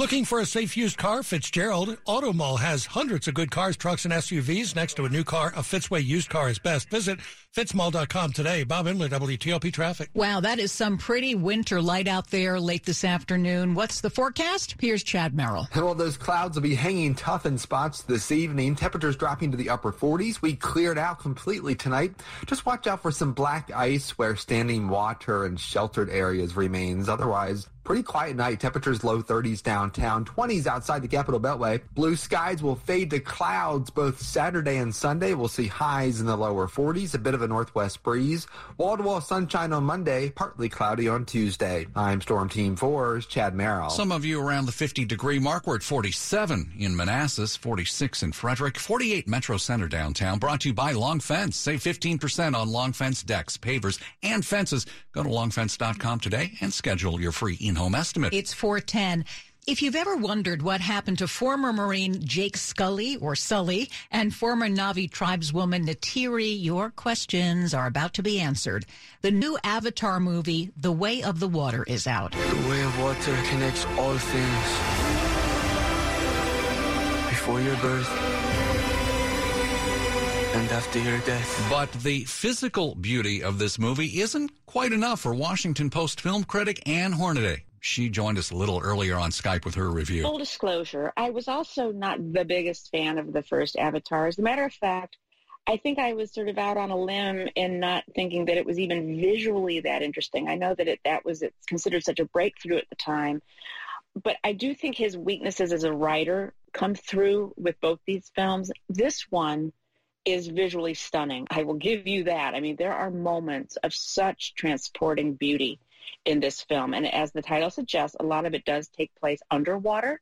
Looking 0.00 0.24
for 0.24 0.38
a 0.38 0.46
safe 0.46 0.76
used 0.76 0.96
car? 0.96 1.24
Fitzgerald 1.24 1.98
Auto 2.04 2.32
Mall 2.32 2.56
has 2.58 2.86
hundreds 2.86 3.26
of 3.26 3.34
good 3.34 3.50
cars, 3.50 3.76
trucks, 3.76 4.04
and 4.04 4.14
SUVs. 4.14 4.76
Next 4.76 4.94
to 4.94 5.06
a 5.06 5.08
new 5.08 5.24
car, 5.24 5.48
a 5.56 5.60
Fitzway 5.60 6.04
used 6.04 6.28
car 6.28 6.48
is 6.48 6.60
best. 6.60 6.88
Visit 6.88 7.18
fitzmall.com 7.56 8.32
today. 8.32 8.62
Bob 8.62 8.86
Inman, 8.86 9.10
WTOP 9.10 9.72
Traffic. 9.72 10.08
Wow, 10.14 10.38
that 10.38 10.60
is 10.60 10.70
some 10.70 10.98
pretty 10.98 11.34
winter 11.34 11.82
light 11.82 12.06
out 12.06 12.30
there 12.30 12.60
late 12.60 12.86
this 12.86 13.02
afternoon. 13.02 13.74
What's 13.74 14.00
the 14.00 14.08
forecast? 14.08 14.76
Here's 14.80 15.02
Chad 15.02 15.34
Merrill. 15.34 15.66
Well, 15.74 15.96
those 15.96 16.16
clouds 16.16 16.54
will 16.54 16.62
be 16.62 16.76
hanging 16.76 17.16
tough 17.16 17.44
in 17.44 17.58
spots 17.58 18.02
this 18.02 18.30
evening. 18.30 18.76
Temperatures 18.76 19.16
dropping 19.16 19.50
to 19.50 19.56
the 19.56 19.68
upper 19.68 19.92
40s. 19.92 20.40
We 20.40 20.54
cleared 20.54 20.98
out 20.98 21.18
completely 21.18 21.74
tonight. 21.74 22.14
Just 22.46 22.64
watch 22.64 22.86
out 22.86 23.02
for 23.02 23.10
some 23.10 23.32
black 23.32 23.72
ice 23.72 24.16
where 24.16 24.36
standing 24.36 24.90
water 24.90 25.44
and 25.44 25.58
sheltered 25.58 26.08
areas 26.08 26.54
remains. 26.54 27.08
Otherwise, 27.08 27.66
Pretty 27.88 28.02
quiet 28.02 28.36
night. 28.36 28.60
Temperatures 28.60 29.02
low 29.02 29.22
30s 29.22 29.62
downtown, 29.62 30.22
20s 30.22 30.66
outside 30.66 31.00
the 31.00 31.08
Capital 31.08 31.40
Beltway. 31.40 31.80
Blue 31.94 32.16
skies 32.16 32.62
will 32.62 32.76
fade 32.76 33.08
to 33.08 33.18
clouds 33.18 33.88
both 33.88 34.20
Saturday 34.20 34.76
and 34.76 34.94
Sunday. 34.94 35.32
We'll 35.32 35.48
see 35.48 35.68
highs 35.68 36.20
in 36.20 36.26
the 36.26 36.36
lower 36.36 36.68
40s, 36.68 37.14
a 37.14 37.18
bit 37.18 37.32
of 37.32 37.40
a 37.40 37.48
northwest 37.48 38.02
breeze. 38.02 38.46
Wall 38.76 38.98
to 38.98 39.02
wall 39.02 39.22
sunshine 39.22 39.72
on 39.72 39.84
Monday, 39.84 40.28
partly 40.28 40.68
cloudy 40.68 41.08
on 41.08 41.24
Tuesday. 41.24 41.86
I'm 41.96 42.20
Storm 42.20 42.50
Team 42.50 42.76
4's 42.76 43.24
Chad 43.24 43.54
Merrill. 43.54 43.88
Some 43.88 44.12
of 44.12 44.22
you 44.22 44.38
around 44.38 44.66
the 44.66 44.72
50 44.72 45.06
degree 45.06 45.38
mark. 45.38 45.66
We're 45.66 45.76
at 45.76 45.82
47 45.82 46.74
in 46.78 46.94
Manassas, 46.94 47.56
46 47.56 48.22
in 48.22 48.32
Frederick, 48.32 48.76
48 48.76 49.26
Metro 49.26 49.56
Center 49.56 49.88
downtown. 49.88 50.38
Brought 50.38 50.60
to 50.60 50.68
you 50.68 50.74
by 50.74 50.92
Long 50.92 51.20
Fence. 51.20 51.56
Save 51.56 51.82
15% 51.82 52.54
on 52.54 52.70
Long 52.70 52.92
Fence 52.92 53.22
decks, 53.22 53.56
pavers, 53.56 53.98
and 54.22 54.44
fences. 54.44 54.84
Go 55.12 55.22
to 55.22 55.30
longfence.com 55.30 56.20
today 56.20 56.52
and 56.60 56.70
schedule 56.70 57.18
your 57.18 57.32
free 57.32 57.56
in 57.58 57.77
home 57.78 57.94
estimate. 57.94 58.34
It's 58.34 58.52
410. 58.52 59.24
If 59.66 59.82
you've 59.82 59.96
ever 59.96 60.16
wondered 60.16 60.62
what 60.62 60.80
happened 60.80 61.18
to 61.18 61.28
former 61.28 61.72
Marine 61.72 62.24
Jake 62.24 62.56
Scully 62.56 63.16
or 63.16 63.36
Sully 63.36 63.90
and 64.10 64.34
former 64.34 64.66
Na'vi 64.66 65.10
tribeswoman 65.10 65.86
Neytiri, 65.86 66.56
your 66.58 66.90
questions 66.90 67.74
are 67.74 67.86
about 67.86 68.14
to 68.14 68.22
be 68.22 68.40
answered. 68.40 68.86
The 69.20 69.30
new 69.30 69.58
Avatar 69.62 70.20
movie, 70.20 70.70
The 70.76 70.90
Way 70.90 71.22
of 71.22 71.38
the 71.38 71.48
Water, 71.48 71.84
is 71.86 72.06
out. 72.06 72.32
The 72.32 72.68
way 72.68 72.82
of 72.82 72.98
water 73.00 73.36
connects 73.50 73.84
all 73.98 74.16
things. 74.16 74.68
Before 77.28 77.60
your 77.60 77.76
birth 77.76 78.08
and 80.54 80.70
after 80.70 80.98
your 80.98 81.18
death. 81.20 81.66
But 81.70 81.92
the 81.92 82.24
physical 82.24 82.94
beauty 82.94 83.42
of 83.42 83.58
this 83.58 83.78
movie 83.78 84.20
isn't 84.20 84.50
quite 84.66 84.92
enough 84.92 85.20
for 85.20 85.34
Washington 85.34 85.90
Post 85.90 86.22
film 86.22 86.44
critic 86.44 86.88
Ann 86.88 87.12
Hornaday. 87.12 87.64
She 87.80 88.08
joined 88.08 88.38
us 88.38 88.50
a 88.50 88.56
little 88.56 88.80
earlier 88.80 89.16
on 89.16 89.30
Skype 89.30 89.64
with 89.64 89.74
her 89.76 89.90
review. 89.90 90.22
Full 90.22 90.38
disclosure, 90.38 91.12
I 91.16 91.30
was 91.30 91.48
also 91.48 91.92
not 91.92 92.32
the 92.32 92.44
biggest 92.44 92.90
fan 92.90 93.18
of 93.18 93.32
the 93.32 93.42
first 93.42 93.76
Avatar. 93.76 94.26
As 94.26 94.38
a 94.38 94.42
matter 94.42 94.64
of 94.64 94.72
fact, 94.72 95.16
I 95.66 95.76
think 95.76 95.98
I 95.98 96.14
was 96.14 96.32
sort 96.32 96.48
of 96.48 96.56
out 96.56 96.78
on 96.78 96.90
a 96.90 96.96
limb 96.96 97.48
in 97.54 97.78
not 97.78 98.04
thinking 98.14 98.46
that 98.46 98.56
it 98.56 98.64
was 98.64 98.78
even 98.78 99.20
visually 99.20 99.80
that 99.80 100.02
interesting. 100.02 100.48
I 100.48 100.54
know 100.54 100.74
that 100.74 100.88
it 100.88 101.00
that 101.04 101.24
was 101.24 101.42
it's 101.42 101.66
considered 101.66 102.04
such 102.04 102.20
a 102.20 102.24
breakthrough 102.24 102.78
at 102.78 102.88
the 102.88 102.96
time, 102.96 103.42
but 104.22 104.36
I 104.42 104.52
do 104.52 104.74
think 104.74 104.96
his 104.96 105.16
weaknesses 105.16 105.72
as 105.72 105.84
a 105.84 105.92
writer 105.92 106.54
come 106.72 106.94
through 106.94 107.52
with 107.56 107.80
both 107.80 108.00
these 108.06 108.30
films. 108.34 108.70
This 108.88 109.26
one 109.30 109.72
is 110.24 110.48
visually 110.48 110.94
stunning. 110.94 111.46
I 111.50 111.62
will 111.62 111.74
give 111.74 112.06
you 112.06 112.24
that. 112.24 112.54
I 112.54 112.60
mean, 112.60 112.76
there 112.76 112.94
are 112.94 113.10
moments 113.10 113.76
of 113.76 113.94
such 113.94 114.54
transporting 114.54 115.34
beauty 115.34 115.80
in 116.24 116.40
this 116.40 116.60
film. 116.62 116.94
And 116.94 117.06
as 117.12 117.32
the 117.32 117.42
title 117.42 117.70
suggests, 117.70 118.16
a 118.18 118.24
lot 118.24 118.46
of 118.46 118.54
it 118.54 118.64
does 118.64 118.88
take 118.88 119.14
place 119.16 119.40
underwater 119.50 120.20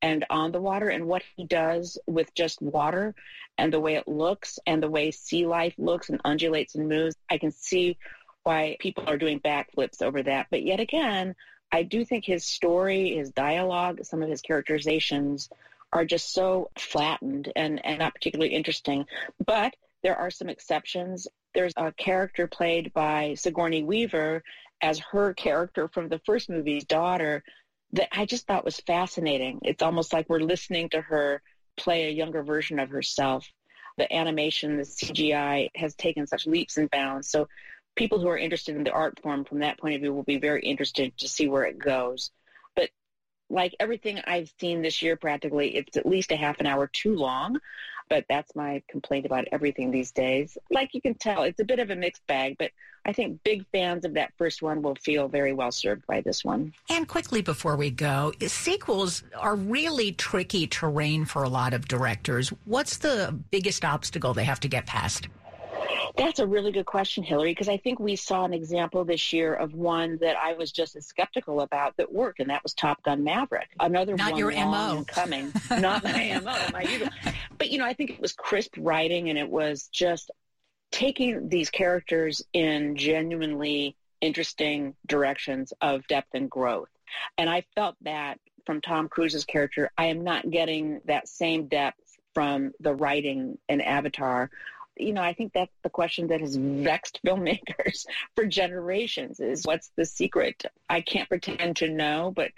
and 0.00 0.24
on 0.30 0.52
the 0.52 0.60
water 0.60 0.88
and 0.88 1.06
what 1.06 1.22
he 1.36 1.44
does 1.44 1.98
with 2.06 2.32
just 2.34 2.62
water 2.62 3.14
and 3.56 3.72
the 3.72 3.80
way 3.80 3.94
it 3.94 4.06
looks 4.06 4.58
and 4.66 4.82
the 4.82 4.90
way 4.90 5.10
sea 5.10 5.46
life 5.46 5.74
looks 5.78 6.08
and 6.08 6.20
undulates 6.24 6.74
and 6.74 6.88
moves. 6.88 7.16
I 7.28 7.38
can 7.38 7.50
see 7.50 7.98
why 8.44 8.76
people 8.78 9.04
are 9.06 9.18
doing 9.18 9.40
backflips 9.40 10.00
over 10.00 10.22
that. 10.22 10.46
But 10.50 10.62
yet 10.62 10.80
again, 10.80 11.34
I 11.70 11.82
do 11.82 12.04
think 12.04 12.24
his 12.24 12.44
story, 12.44 13.16
his 13.16 13.30
dialogue, 13.30 14.04
some 14.04 14.22
of 14.22 14.30
his 14.30 14.40
characterizations 14.40 15.50
are 15.92 16.04
just 16.04 16.32
so 16.32 16.70
flattened 16.78 17.52
and, 17.56 17.84
and 17.84 17.98
not 17.98 18.14
particularly 18.14 18.54
interesting. 18.54 19.06
But 19.44 19.74
there 20.02 20.16
are 20.16 20.30
some 20.30 20.48
exceptions. 20.48 21.26
There's 21.54 21.74
a 21.76 21.92
character 21.92 22.46
played 22.46 22.92
by 22.92 23.34
Sigourney 23.34 23.82
Weaver 23.82 24.44
as 24.80 24.98
her 25.12 25.34
character 25.34 25.88
from 25.88 26.08
the 26.08 26.20
first 26.20 26.48
movie's 26.48 26.84
daughter 26.84 27.42
that 27.92 28.08
I 28.12 28.26
just 28.26 28.46
thought 28.46 28.64
was 28.64 28.80
fascinating. 28.80 29.60
It's 29.62 29.82
almost 29.82 30.12
like 30.12 30.28
we're 30.28 30.40
listening 30.40 30.90
to 30.90 31.00
her 31.00 31.42
play 31.76 32.06
a 32.06 32.10
younger 32.10 32.42
version 32.42 32.78
of 32.78 32.90
herself. 32.90 33.46
The 33.96 34.12
animation, 34.12 34.76
the 34.76 34.82
CGI 34.82 35.70
has 35.74 35.94
taken 35.94 36.26
such 36.26 36.46
leaps 36.46 36.76
and 36.76 36.90
bounds. 36.90 37.28
So 37.28 37.48
people 37.96 38.20
who 38.20 38.28
are 38.28 38.38
interested 38.38 38.76
in 38.76 38.84
the 38.84 38.92
art 38.92 39.20
form 39.22 39.44
from 39.44 39.60
that 39.60 39.78
point 39.78 39.94
of 39.94 40.00
view 40.00 40.12
will 40.12 40.22
be 40.22 40.38
very 40.38 40.62
interested 40.62 41.16
to 41.18 41.28
see 41.28 41.48
where 41.48 41.64
it 41.64 41.78
goes. 41.78 42.30
But 42.76 42.90
like 43.50 43.74
everything 43.80 44.20
I've 44.24 44.52
seen 44.60 44.82
this 44.82 45.02
year, 45.02 45.16
practically, 45.16 45.76
it's 45.76 45.96
at 45.96 46.06
least 46.06 46.30
a 46.30 46.36
half 46.36 46.60
an 46.60 46.66
hour 46.66 46.88
too 46.92 47.16
long. 47.16 47.58
But 48.08 48.24
that's 48.28 48.54
my 48.56 48.82
complaint 48.88 49.26
about 49.26 49.46
everything 49.52 49.90
these 49.90 50.12
days. 50.12 50.56
Like 50.70 50.94
you 50.94 51.00
can 51.00 51.14
tell, 51.14 51.42
it's 51.42 51.60
a 51.60 51.64
bit 51.64 51.78
of 51.78 51.90
a 51.90 51.96
mixed 51.96 52.26
bag, 52.26 52.56
but 52.58 52.70
I 53.04 53.12
think 53.12 53.42
big 53.42 53.64
fans 53.72 54.04
of 54.04 54.14
that 54.14 54.32
first 54.36 54.60
one 54.60 54.82
will 54.82 54.94
feel 54.96 55.28
very 55.28 55.52
well 55.52 55.72
served 55.72 56.06
by 56.06 56.20
this 56.20 56.44
one. 56.44 56.74
And 56.90 57.08
quickly 57.08 57.42
before 57.42 57.76
we 57.76 57.90
go, 57.90 58.32
sequels 58.46 59.22
are 59.36 59.56
really 59.56 60.12
tricky 60.12 60.66
terrain 60.66 61.24
for 61.24 61.42
a 61.42 61.48
lot 61.48 61.72
of 61.72 61.88
directors. 61.88 62.50
What's 62.64 62.98
the 62.98 63.38
biggest 63.50 63.84
obstacle 63.84 64.34
they 64.34 64.44
have 64.44 64.60
to 64.60 64.68
get 64.68 64.86
past? 64.86 65.28
That's 66.16 66.38
a 66.38 66.46
really 66.46 66.72
good 66.72 66.86
question, 66.86 67.22
Hillary, 67.22 67.52
because 67.52 67.68
I 67.68 67.76
think 67.76 68.00
we 68.00 68.16
saw 68.16 68.44
an 68.44 68.52
example 68.52 69.04
this 69.04 69.32
year 69.32 69.54
of 69.54 69.74
one 69.74 70.18
that 70.20 70.36
I 70.36 70.54
was 70.54 70.72
just 70.72 70.96
as 70.96 71.06
skeptical 71.06 71.60
about 71.60 71.96
that 71.96 72.12
worked, 72.12 72.40
and 72.40 72.50
that 72.50 72.62
was 72.62 72.74
Top 72.74 73.02
Gun 73.02 73.24
Maverick. 73.24 73.68
Another 73.80 74.16
Not 74.16 74.32
one 74.32 74.38
your 74.38 74.50
MO. 74.52 75.04
coming. 75.06 75.52
Not 75.70 76.04
my 76.04 76.40
MO, 76.42 76.56
my 76.72 76.82
usual. 76.82 77.08
But, 77.56 77.70
you 77.70 77.78
know, 77.78 77.86
I 77.86 77.92
think 77.94 78.10
it 78.10 78.20
was 78.20 78.32
crisp 78.32 78.74
writing, 78.78 79.28
and 79.30 79.38
it 79.38 79.48
was 79.48 79.88
just 79.88 80.30
taking 80.90 81.48
these 81.48 81.70
characters 81.70 82.42
in 82.52 82.96
genuinely 82.96 83.96
interesting 84.20 84.94
directions 85.06 85.72
of 85.80 86.06
depth 86.06 86.34
and 86.34 86.50
growth. 86.50 86.88
And 87.36 87.48
I 87.48 87.64
felt 87.74 87.96
that 88.02 88.38
from 88.66 88.80
Tom 88.80 89.08
Cruise's 89.08 89.44
character. 89.44 89.90
I 89.96 90.06
am 90.06 90.24
not 90.24 90.50
getting 90.50 91.00
that 91.06 91.26
same 91.26 91.68
depth 91.68 92.00
from 92.34 92.72
the 92.80 92.94
writing 92.94 93.56
in 93.68 93.80
Avatar 93.80 94.50
you 94.98 95.12
know, 95.12 95.22
I 95.22 95.32
think 95.32 95.52
that's 95.52 95.76
the 95.82 95.90
question 95.90 96.28
that 96.28 96.40
has 96.40 96.56
vexed 96.56 97.20
filmmakers 97.26 98.06
for 98.34 98.46
generations 98.46 99.40
is 99.40 99.64
what's 99.64 99.90
the 99.96 100.04
secret? 100.04 100.64
I 100.88 101.00
can't 101.00 101.28
pretend 101.28 101.76
to 101.76 101.88
know, 101.88 102.32
but 102.34 102.50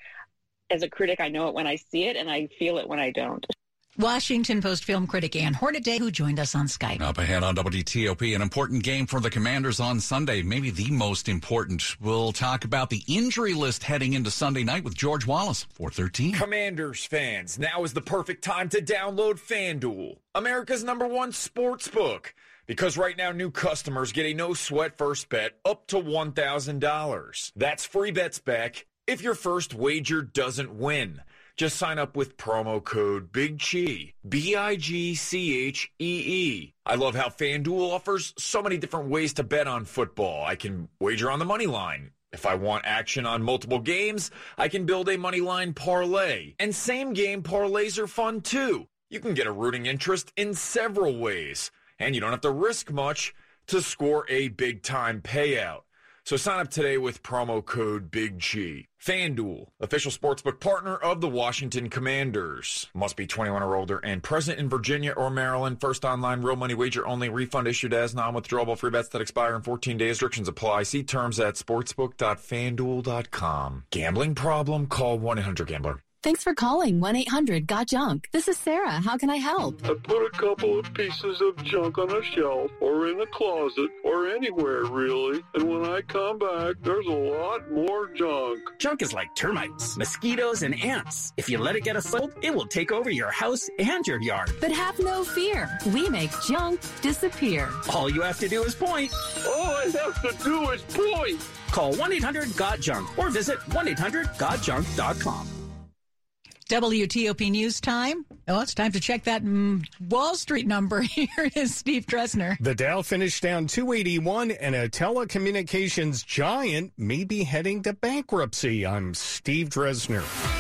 as 0.71 0.83
a 0.83 0.89
critic, 0.89 1.21
I 1.21 1.29
know 1.29 1.49
it 1.49 1.55
when 1.55 1.67
I 1.67 1.77
see 1.77 2.05
it 2.05 2.17
and 2.17 2.31
I 2.31 2.47
feel 2.59 2.79
it 2.79 2.89
when 2.89 3.01
I 3.01 3.11
don't. 3.11 3.45
Washington 3.99 4.63
Post 4.63 4.85
film 4.85 5.07
critic 5.07 5.35
Ann 5.35 5.53
Hornaday, 5.53 5.99
who 5.99 6.11
joined 6.11 6.39
us 6.39 6.55
on 6.55 6.67
Skype. 6.67 7.01
Up 7.01 7.19
ahead 7.19 7.43
on 7.43 7.57
WTOP, 7.57 8.35
an 8.35 8.41
important 8.41 8.85
game 8.85 9.05
for 9.05 9.19
the 9.19 9.31
Commanders 9.31 9.81
on 9.81 9.99
Sunday, 9.99 10.43
maybe 10.43 10.71
the 10.71 10.91
most 10.91 11.29
important. 11.29 12.01
We'll 12.01 12.33
talk 12.33 12.65
about 12.65 12.91
the 12.91 13.03
injury 13.09 13.53
list 13.53 13.83
heading 13.83 14.15
into 14.15 14.31
Sunday 14.31 14.63
night 14.63 14.85
with 14.85 14.95
George 14.95 15.27
Wallace, 15.27 15.67
413. 15.75 16.35
Commanders 16.35 17.05
fans, 17.05 17.59
now 17.59 17.83
is 17.83 17.93
the 17.93 18.01
perfect 18.01 18.45
time 18.45 18.69
to 18.71 18.81
download 18.81 19.41
FanDuel, 19.41 20.19
America's 20.35 20.85
number 20.85 21.07
one 21.07 21.33
sports 21.33 21.89
book. 21.89 22.35
Because 22.67 22.97
right 22.97 23.17
now, 23.17 23.33
new 23.33 23.51
customers 23.51 24.13
get 24.13 24.27
a 24.27 24.33
no 24.35 24.55
sweat 24.55 24.97
first 24.97 25.29
bet 25.29 25.59
up 25.65 25.89
to 25.89 25.97
$1,000. 25.97 27.53
That's 27.57 27.85
free 27.85 28.13
bets 28.13 28.39
back 28.39 28.87
if 29.09 29.23
your 29.23 29.35
first 29.35 29.75
wager 29.75 30.23
doesn't 30.23 30.73
win. 30.73 31.21
Just 31.61 31.77
sign 31.77 31.99
up 31.99 32.17
with 32.17 32.39
promo 32.39 32.83
code 32.83 33.33
Big 33.33 33.61
Chi, 33.61 34.15
B 34.27 34.57
I 34.57 34.77
G 34.77 35.15
C 35.15 35.67
H 35.67 35.93
E 35.99 36.23
E. 36.27 36.75
I 36.87 36.95
love 36.95 37.15
how 37.15 37.29
FanDuel 37.29 37.93
offers 37.93 38.33
so 38.39 38.63
many 38.63 38.79
different 38.79 39.11
ways 39.11 39.35
to 39.35 39.43
bet 39.43 39.69
on 39.69 39.85
football. 39.85 40.43
I 40.43 40.55
can 40.55 40.89
wager 41.01 41.31
on 41.31 41.39
the 41.39 41.45
money 41.45 41.67
line. 41.67 42.13
If 42.33 42.47
I 42.47 42.55
want 42.55 42.87
action 42.87 43.27
on 43.27 43.43
multiple 43.43 43.79
games, 43.79 44.31
I 44.57 44.69
can 44.69 44.87
build 44.87 45.11
a 45.11 45.19
money 45.19 45.43
line 45.43 45.75
parlay. 45.75 46.55
And 46.59 46.75
same 46.75 47.13
game 47.13 47.43
parlays 47.43 47.99
are 47.99 48.07
fun 48.07 48.41
too. 48.41 48.89
You 49.11 49.21
can 49.21 49.35
get 49.35 49.47
a 49.47 49.53
rooting 49.53 49.85
interest 49.85 50.33
in 50.39 50.55
several 50.55 51.19
ways. 51.19 51.71
And 51.99 52.15
you 52.15 52.23
don't 52.23 52.31
have 52.31 52.41
to 52.41 52.51
risk 52.51 52.91
much. 52.91 53.35
to 53.67 53.83
score 53.83 54.25
a 54.31 54.49
big 54.49 54.83
time 54.83 55.21
payout. 55.21 55.83
So 56.25 56.37
sign 56.37 56.61
up 56.61 56.71
today 56.71 56.99
with 56.99 57.23
promo 57.23 57.65
code 57.65 58.11
Big 58.11 58.39
G. 58.39 58.89
FanDuel, 59.03 59.69
official 59.81 60.13
sportsbook 60.13 60.61
partner 60.61 60.97
of 60.97 61.21
the 61.21 61.29
Washington 61.29 61.89
Commanders. 61.89 62.89
Must 62.95 63.17
be 63.17 63.27
21 63.27 63.63
or 63.63 63.75
older 63.75 63.99
and 63.99 64.23
present 64.23 64.59
in 64.59 64.69
Virginia 64.69 65.13
or 65.13 65.31
Maryland. 65.31 65.81
First 65.81 66.05
online 66.05 66.43
real 66.43 66.57
money 66.57 66.75
wager 66.75 67.07
only. 67.07 67.31
Refund 67.31 67.67
issued 67.67 67.95
as 67.95 68.15
non-withdrawable 68.15 68.77
free 68.77 68.91
bets 68.91 69.09
that 69.09 69.23
expire 69.23 69.57
in 69.57 69.63
14 69.63 69.97
days. 69.97 70.11
Restrictions 70.11 70.49
apply. 70.49 70.83
See 70.83 71.03
terms 71.03 71.41
at 71.41 71.55
sportsbook.fanduel.com. 71.55 73.85
Gambling 73.91 74.35
problem? 74.35 74.87
Call 74.87 75.19
1-800-GAMBLER. 75.19 76.03
Thanks 76.23 76.43
for 76.43 76.55
calling 76.55 77.01
1 77.01 77.17
800 77.17 77.67
Got 77.67 77.87
Junk. 77.87 78.29
This 78.31 78.47
is 78.47 78.59
Sarah. 78.59 79.01
How 79.01 79.17
can 79.17 79.31
I 79.31 79.37
help? 79.37 79.81
I 79.85 79.95
put 79.95 80.23
a 80.23 80.31
couple 80.37 80.79
of 80.79 80.93
pieces 80.93 81.41
of 81.41 81.57
junk 81.65 81.97
on 81.97 82.15
a 82.15 82.23
shelf 82.23 82.71
or 82.79 83.09
in 83.09 83.19
a 83.23 83.27
closet 83.27 83.89
or 84.05 84.29
anywhere, 84.29 84.85
really. 84.85 85.43
And 85.55 85.67
when 85.67 85.87
I 85.87 86.03
come 86.03 86.39
back, 86.39 86.75
there's 86.83 87.07
a 87.07 87.11
lot 87.11 87.73
more 87.73 88.09
junk. 88.09 88.61
Junk 88.79 89.01
is 89.01 89.15
like 89.15 89.35
termites, 89.35 89.97
mosquitoes, 89.97 90.63
and 90.63 90.79
ants. 90.83 91.33
If 91.39 91.49
you 91.49 91.57
let 91.57 91.75
it 91.75 91.85
get 91.85 91.97
a 91.97 92.03
foot, 92.03 92.35
it 92.43 92.55
will 92.55 92.67
take 92.67 92.93
over 92.93 93.09
your 93.09 93.31
house 93.31 93.71
and 93.79 94.07
your 94.07 94.21
yard. 94.21 94.53
But 94.61 94.73
have 94.73 94.99
no 94.99 95.25
fear. 95.25 95.71
We 95.87 96.11
make 96.11 96.33
junk 96.47 96.83
disappear. 97.01 97.71
All 97.95 98.11
you 98.11 98.21
have 98.21 98.39
to 98.41 98.49
do 98.49 98.63
is 98.65 98.75
point. 98.75 99.11
All 99.47 99.71
I 99.71 99.85
have 99.85 100.21
to 100.21 100.45
do 100.45 100.69
is 100.69 100.83
point. 100.83 101.41
Call 101.71 101.95
1 101.95 102.13
800 102.13 102.55
Got 102.59 102.81
Junk 102.81 103.19
or 103.19 103.31
visit 103.31 103.59
1 103.73 103.89
800 103.89 104.27
GotJunk.com. 104.37 105.60
WTOP 106.71 107.51
News 107.51 107.81
Time. 107.81 108.25
Oh, 108.47 108.61
it's 108.61 108.75
time 108.75 108.93
to 108.93 109.01
check 109.01 109.25
that 109.25 109.43
mm, 109.43 109.85
Wall 110.09 110.37
Street 110.37 110.69
number. 110.69 111.01
Here 111.01 111.51
is 111.57 111.75
Steve 111.75 112.07
Dresner. 112.07 112.57
The 112.61 112.77
Dow 112.77 113.03
finished 113.03 113.43
down 113.43 113.67
281, 113.67 114.53
and 114.53 114.77
a 114.77 114.89
telecommunications 114.89 116.25
giant 116.25 116.93
may 116.97 117.25
be 117.25 117.43
heading 117.43 117.83
to 117.83 117.93
bankruptcy. 117.93 118.87
I'm 118.87 119.15
Steve 119.15 119.69
Dresner. 119.69 120.60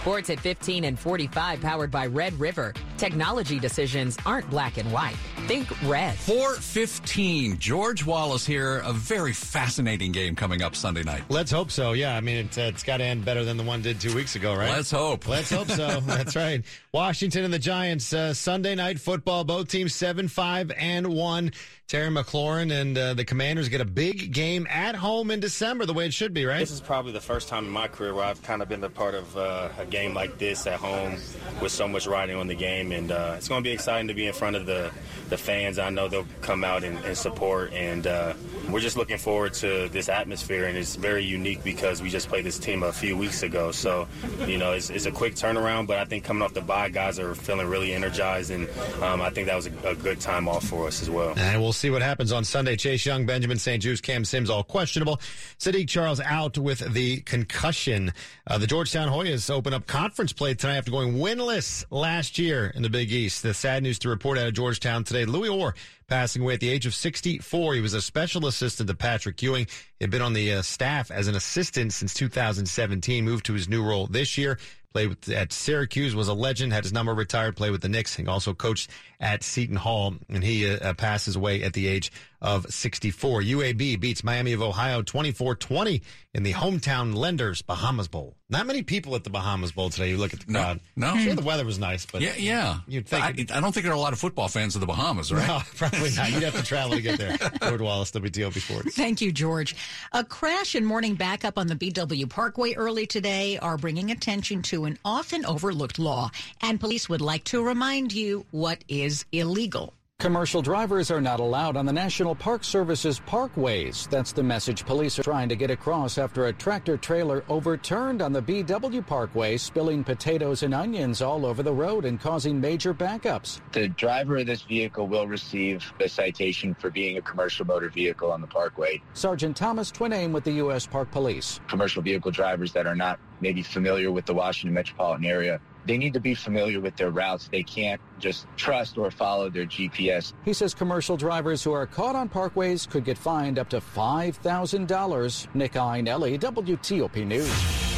Sports 0.00 0.30
at 0.30 0.40
15 0.40 0.84
and 0.84 0.98
45, 0.98 1.60
powered 1.60 1.90
by 1.90 2.06
Red 2.06 2.32
River. 2.40 2.72
Technology 2.96 3.58
decisions 3.58 4.16
aren't 4.24 4.48
black 4.48 4.78
and 4.78 4.90
white. 4.90 5.14
Think 5.46 5.68
red. 5.86 6.16
415. 6.16 7.58
George 7.58 8.06
Wallace 8.06 8.46
here. 8.46 8.78
A 8.78 8.94
very 8.94 9.34
fascinating 9.34 10.10
game 10.10 10.34
coming 10.34 10.62
up 10.62 10.74
Sunday 10.74 11.02
night. 11.02 11.24
Let's 11.28 11.50
hope 11.50 11.70
so. 11.70 11.92
Yeah, 11.92 12.16
I 12.16 12.22
mean, 12.22 12.46
it's, 12.46 12.56
uh, 12.56 12.70
it's 12.72 12.82
got 12.82 12.96
to 12.96 13.04
end 13.04 13.26
better 13.26 13.44
than 13.44 13.58
the 13.58 13.62
one 13.62 13.82
did 13.82 14.00
two 14.00 14.14
weeks 14.14 14.36
ago, 14.36 14.54
right? 14.54 14.70
Let's 14.70 14.90
hope. 14.90 15.28
Let's 15.28 15.50
hope 15.50 15.68
so. 15.68 16.00
That's 16.06 16.34
right. 16.34 16.64
Washington 16.92 17.44
and 17.44 17.52
the 17.52 17.58
Giants, 17.58 18.14
uh, 18.14 18.32
Sunday 18.32 18.74
night 18.76 18.98
football. 18.98 19.44
Both 19.44 19.68
teams 19.68 19.94
7 19.94 20.28
5 20.28 20.70
and 20.78 21.08
1. 21.08 21.52
Terry 21.90 22.08
McLaurin 22.08 22.70
and 22.70 22.96
uh, 22.96 23.14
the 23.14 23.24
Commanders 23.24 23.68
get 23.68 23.80
a 23.80 23.84
big 23.84 24.32
game 24.32 24.64
at 24.70 24.94
home 24.94 25.28
in 25.32 25.40
December, 25.40 25.86
the 25.86 25.92
way 25.92 26.06
it 26.06 26.14
should 26.14 26.32
be, 26.32 26.44
right? 26.44 26.60
This 26.60 26.70
is 26.70 26.80
probably 26.80 27.10
the 27.10 27.20
first 27.20 27.48
time 27.48 27.64
in 27.64 27.72
my 27.72 27.88
career 27.88 28.14
where 28.14 28.26
I've 28.26 28.40
kind 28.44 28.62
of 28.62 28.68
been 28.68 28.84
a 28.84 28.88
part 28.88 29.16
of 29.16 29.36
uh, 29.36 29.70
a 29.76 29.84
game 29.86 30.14
like 30.14 30.38
this 30.38 30.68
at 30.68 30.78
home 30.78 31.16
with 31.60 31.72
so 31.72 31.88
much 31.88 32.06
riding 32.06 32.36
on 32.36 32.46
the 32.46 32.54
game, 32.54 32.92
and 32.92 33.10
uh, 33.10 33.34
it's 33.36 33.48
going 33.48 33.64
to 33.64 33.68
be 33.68 33.72
exciting 33.72 34.06
to 34.06 34.14
be 34.14 34.28
in 34.28 34.32
front 34.32 34.54
of 34.54 34.66
the 34.66 34.92
the 35.30 35.36
fans. 35.36 35.78
I 35.78 35.90
know 35.90 36.06
they'll 36.08 36.26
come 36.42 36.62
out 36.62 36.84
and, 36.84 36.96
and 37.04 37.16
support, 37.16 37.72
and 37.72 38.06
uh, 38.06 38.34
we're 38.68 38.80
just 38.80 38.96
looking 38.96 39.18
forward 39.18 39.54
to 39.54 39.88
this 39.88 40.08
atmosphere, 40.08 40.66
and 40.66 40.76
it's 40.76 40.96
very 40.96 41.24
unique 41.24 41.64
because 41.64 42.02
we 42.02 42.10
just 42.10 42.28
played 42.28 42.44
this 42.44 42.58
team 42.58 42.82
a 42.82 42.92
few 42.92 43.16
weeks 43.16 43.42
ago. 43.42 43.70
So, 43.72 44.06
you 44.46 44.58
know, 44.58 44.72
it's, 44.72 44.90
it's 44.90 45.06
a 45.06 45.12
quick 45.12 45.34
turnaround, 45.34 45.86
but 45.86 45.98
I 45.98 46.04
think 46.04 46.24
coming 46.24 46.42
off 46.42 46.52
the 46.52 46.60
bye, 46.60 46.88
guys 46.88 47.18
are 47.18 47.34
feeling 47.34 47.68
really 47.68 47.92
energized, 47.92 48.50
and 48.50 48.68
um, 49.02 49.20
I 49.20 49.30
think 49.30 49.46
that 49.46 49.56
was 49.56 49.66
a, 49.66 49.88
a 49.88 49.94
good 49.94 50.20
time 50.20 50.48
off 50.48 50.64
for 50.64 50.86
us 50.86 51.00
as 51.00 51.08
well. 51.08 51.34
And 51.36 51.60
we'll 51.60 51.72
see 51.80 51.90
what 51.90 52.02
happens 52.02 52.30
on 52.30 52.44
Sunday. 52.44 52.76
Chase 52.76 53.06
Young, 53.06 53.24
Benjamin 53.24 53.58
St-Juste, 53.58 54.02
Cam 54.02 54.24
Sims, 54.24 54.50
all 54.50 54.62
questionable. 54.62 55.16
Saahdiq 55.58 55.88
Charles 55.88 56.20
out 56.20 56.58
with 56.58 56.80
the 56.92 57.20
concussion. 57.22 58.12
Uh, 58.46 58.58
the 58.58 58.66
Georgetown 58.66 59.08
Hoyas 59.08 59.50
open 59.50 59.72
up 59.72 59.86
conference 59.86 60.34
play 60.34 60.52
tonight 60.52 60.76
after 60.76 60.90
going 60.90 61.14
winless 61.14 61.84
last 61.90 62.38
year 62.38 62.70
in 62.74 62.82
the 62.82 62.90
Big 62.90 63.10
East. 63.10 63.42
The 63.42 63.54
sad 63.54 63.82
news 63.82 63.98
to 64.00 64.10
report 64.10 64.36
out 64.36 64.46
of 64.46 64.52
Georgetown 64.52 65.04
today. 65.04 65.24
Louis 65.24 65.48
Orr 65.48 65.74
passing 66.06 66.42
away 66.42 66.54
at 66.54 66.60
the 66.60 66.68
age 66.68 66.84
of 66.84 66.94
64. 66.94 67.74
He 67.74 67.80
was 67.80 67.94
a 67.94 68.02
special 68.02 68.46
assistant 68.46 68.88
to 68.90 68.94
Patrick 68.94 69.40
Ewing. 69.40 69.66
He 69.66 70.04
had 70.04 70.10
been 70.10 70.20
on 70.20 70.34
the 70.34 70.52
uh, 70.52 70.62
staff 70.62 71.10
as 71.10 71.28
an 71.28 71.34
assistant 71.34 71.94
since 71.94 72.12
2017, 72.12 73.24
moved 73.24 73.46
to 73.46 73.54
his 73.54 73.68
new 73.68 73.82
role 73.82 74.06
this 74.06 74.36
year. 74.36 74.58
Played 74.92 75.08
with, 75.08 75.28
at 75.28 75.52
Syracuse, 75.52 76.16
was 76.16 76.26
a 76.26 76.34
legend, 76.34 76.72
had 76.72 76.82
his 76.82 76.92
number 76.92 77.14
retired, 77.14 77.56
played 77.56 77.70
with 77.70 77.80
the 77.80 77.88
Knicks, 77.88 78.18
and 78.18 78.28
also 78.28 78.54
coached 78.54 78.90
at 79.20 79.44
Seton 79.44 79.76
Hall. 79.76 80.14
And 80.28 80.42
he 80.42 80.68
uh, 80.68 80.94
passes 80.94 81.36
away 81.36 81.62
at 81.62 81.74
the 81.74 81.86
age 81.86 82.10
of 82.42 82.66
64. 82.72 83.42
UAB 83.42 84.00
beats 84.00 84.24
Miami 84.24 84.52
of 84.52 84.62
Ohio 84.62 85.02
24 85.02 85.56
20 85.56 86.02
in 86.32 86.42
the 86.42 86.52
hometown 86.52 87.14
Lenders 87.14 87.62
Bahamas 87.62 88.08
Bowl. 88.08 88.36
Not 88.48 88.66
many 88.66 88.82
people 88.82 89.14
at 89.14 89.24
the 89.24 89.30
Bahamas 89.30 89.72
Bowl 89.72 89.90
today. 89.90 90.10
You 90.10 90.16
look 90.16 90.32
at 90.32 90.40
the 90.40 90.52
crowd. 90.52 90.80
No. 90.96 91.16
Sure, 91.18 91.34
the 91.34 91.42
weather 91.42 91.64
was 91.64 91.78
nice, 91.78 92.06
but. 92.06 92.20
Yeah, 92.20 92.34
yeah. 92.36 92.78
You'd 92.88 93.06
think. 93.06 93.24
I, 93.24 93.56
I 93.56 93.60
don't 93.60 93.72
think 93.72 93.84
there 93.84 93.92
are 93.92 93.96
a 93.96 94.00
lot 94.00 94.12
of 94.12 94.18
football 94.18 94.48
fans 94.48 94.74
of 94.74 94.80
the 94.80 94.86
Bahamas, 94.86 95.32
right? 95.32 95.46
No, 95.46 95.60
probably 95.76 96.10
not. 96.10 96.30
You'd 96.32 96.42
have 96.42 96.56
to 96.56 96.62
travel 96.62 96.96
to 96.96 97.02
get 97.02 97.18
there. 97.18 97.36
George 97.62 97.80
Wallace, 97.80 98.10
WTOP 98.12 98.60
Sports. 98.60 98.96
Thank 98.96 99.20
you, 99.20 99.32
George. 99.32 99.76
A 100.12 100.24
crash 100.24 100.74
and 100.74 100.86
morning 100.86 101.14
backup 101.14 101.58
on 101.58 101.66
the 101.66 101.76
BW 101.76 102.28
Parkway 102.28 102.74
early 102.74 103.06
today 103.06 103.58
are 103.58 103.76
bringing 103.76 104.10
attention 104.10 104.62
to 104.62 104.84
an 104.84 104.98
often 105.04 105.44
overlooked 105.46 105.98
law, 105.98 106.30
and 106.62 106.80
police 106.80 107.08
would 107.08 107.20
like 107.20 107.44
to 107.44 107.64
remind 107.64 108.12
you 108.12 108.46
what 108.50 108.82
is 108.88 109.24
illegal. 109.32 109.94
Commercial 110.20 110.60
drivers 110.60 111.10
are 111.10 111.22
not 111.22 111.40
allowed 111.40 111.78
on 111.78 111.86
the 111.86 111.92
National 111.94 112.34
Park 112.34 112.62
Service's 112.62 113.20
parkways. 113.20 114.06
That's 114.10 114.32
the 114.32 114.42
message 114.42 114.84
police 114.84 115.18
are 115.18 115.22
trying 115.22 115.48
to 115.48 115.56
get 115.56 115.70
across 115.70 116.18
after 116.18 116.44
a 116.44 116.52
tractor 116.52 116.98
trailer 116.98 117.42
overturned 117.48 118.20
on 118.20 118.30
the 118.30 118.42
BW 118.42 119.06
Parkway, 119.06 119.56
spilling 119.56 120.04
potatoes 120.04 120.62
and 120.62 120.74
onions 120.74 121.22
all 121.22 121.46
over 121.46 121.62
the 121.62 121.72
road 121.72 122.04
and 122.04 122.20
causing 122.20 122.60
major 122.60 122.92
backups. 122.92 123.62
The 123.72 123.88
driver 123.88 124.36
of 124.36 124.46
this 124.46 124.60
vehicle 124.60 125.06
will 125.06 125.26
receive 125.26 125.90
a 126.00 126.06
citation 126.06 126.74
for 126.74 126.90
being 126.90 127.16
a 127.16 127.22
commercial 127.22 127.64
motor 127.64 127.88
vehicle 127.88 128.30
on 128.30 128.42
the 128.42 128.46
parkway. 128.46 129.00
Sergeant 129.14 129.56
Thomas 129.56 129.90
Twiname 129.90 130.32
with 130.32 130.44
the 130.44 130.52
U.S. 130.52 130.86
Park 130.86 131.10
Police. 131.10 131.60
Commercial 131.66 132.02
vehicle 132.02 132.30
drivers 132.30 132.74
that 132.74 132.86
are 132.86 132.94
not 132.94 133.18
maybe 133.40 133.62
familiar 133.62 134.12
with 134.12 134.26
the 134.26 134.34
Washington 134.34 134.74
metropolitan 134.74 135.24
area 135.24 135.62
they 135.86 135.98
need 135.98 136.12
to 136.14 136.20
be 136.20 136.34
familiar 136.34 136.80
with 136.80 136.96
their 136.96 137.10
routes. 137.10 137.48
They 137.48 137.62
can't 137.62 138.00
just 138.18 138.46
trust 138.56 138.98
or 138.98 139.10
follow 139.10 139.50
their 139.50 139.66
GPS. 139.66 140.32
He 140.44 140.52
says 140.52 140.74
commercial 140.74 141.16
drivers 141.16 141.62
who 141.62 141.72
are 141.72 141.86
caught 141.86 142.16
on 142.16 142.28
parkways 142.28 142.88
could 142.88 143.04
get 143.04 143.18
fined 143.18 143.58
up 143.58 143.68
to 143.70 143.80
$5,000. 143.80 145.54
Nick 145.54 145.72
Iannelli, 145.72 146.38
WTOP 146.38 147.26
News. 147.26 147.89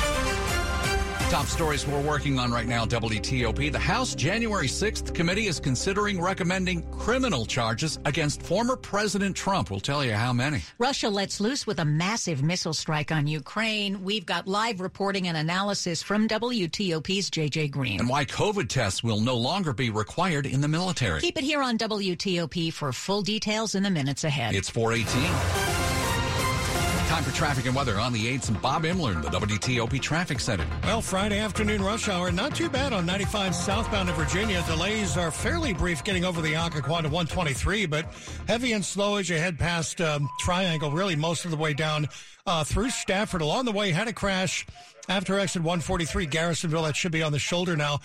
Top 1.32 1.46
stories 1.46 1.86
we're 1.86 2.02
working 2.02 2.38
on 2.38 2.52
right 2.52 2.66
now, 2.66 2.84
WTOP. 2.84 3.72
The 3.72 3.78
House 3.78 4.14
January 4.14 4.66
6th 4.66 5.14
committee 5.14 5.46
is 5.46 5.58
considering 5.58 6.20
recommending 6.20 6.82
criminal 6.90 7.46
charges 7.46 7.98
against 8.04 8.42
former 8.42 8.76
President 8.76 9.34
Trump. 9.34 9.70
We'll 9.70 9.80
tell 9.80 10.04
you 10.04 10.12
how 10.12 10.34
many. 10.34 10.60
Russia 10.76 11.08
lets 11.08 11.40
loose 11.40 11.66
with 11.66 11.78
a 11.78 11.86
massive 11.86 12.42
missile 12.42 12.74
strike 12.74 13.10
on 13.10 13.26
Ukraine. 13.26 14.04
We've 14.04 14.26
got 14.26 14.46
live 14.46 14.82
reporting 14.82 15.26
and 15.26 15.38
analysis 15.38 16.02
from 16.02 16.28
WTOP's 16.28 17.30
JJ 17.30 17.70
Green. 17.70 18.00
And 18.00 18.10
why 18.10 18.26
COVID 18.26 18.68
tests 18.68 19.02
will 19.02 19.22
no 19.22 19.38
longer 19.38 19.72
be 19.72 19.88
required 19.88 20.44
in 20.44 20.60
the 20.60 20.68
military. 20.68 21.22
Keep 21.22 21.38
it 21.38 21.44
here 21.44 21.62
on 21.62 21.78
WTOP 21.78 22.70
for 22.74 22.92
full 22.92 23.22
details 23.22 23.74
in 23.74 23.84
the 23.84 23.90
minutes 23.90 24.24
ahead. 24.24 24.54
It's 24.54 24.68
418. 24.68 25.61
Traffic 27.34 27.66
and 27.66 27.74
weather 27.74 27.98
on 27.98 28.12
the 28.12 28.26
8th. 28.26 28.48
And 28.48 28.60
Bob 28.62 28.84
Inman 28.84 29.16
in 29.16 29.22
the 29.22 29.28
WTOP 29.28 30.00
Traffic 30.00 30.40
Center. 30.40 30.66
Well, 30.84 31.02
Friday 31.02 31.38
afternoon 31.38 31.82
rush 31.82 32.08
hour, 32.08 32.30
not 32.30 32.54
too 32.54 32.68
bad 32.68 32.92
on 32.92 33.06
95 33.06 33.54
southbound 33.54 34.08
in 34.08 34.14
Virginia. 34.14 34.62
Delays 34.66 35.16
are 35.16 35.30
fairly 35.30 35.72
brief 35.72 36.04
getting 36.04 36.24
over 36.24 36.40
the 36.40 36.54
Occoquan 36.54 37.02
to 37.02 37.08
123, 37.08 37.86
but 37.86 38.06
heavy 38.46 38.72
and 38.72 38.84
slow 38.84 39.16
as 39.16 39.28
you 39.28 39.36
head 39.36 39.58
past 39.58 40.00
um, 40.00 40.28
Triangle, 40.40 40.90
really 40.90 41.16
most 41.16 41.44
of 41.44 41.50
the 41.50 41.56
way 41.56 41.74
down 41.74 42.08
uh, 42.46 42.64
through 42.64 42.90
Stafford. 42.90 43.40
Along 43.40 43.64
the 43.64 43.72
way, 43.72 43.90
had 43.90 44.08
a 44.08 44.12
crash 44.12 44.66
after 45.08 45.38
exit 45.38 45.62
143, 45.62 46.26
Garrisonville. 46.26 46.84
That 46.84 46.96
should 46.96 47.12
be 47.12 47.22
on 47.22 47.32
the 47.32 47.38
shoulder 47.38 47.76
now. 47.76 48.00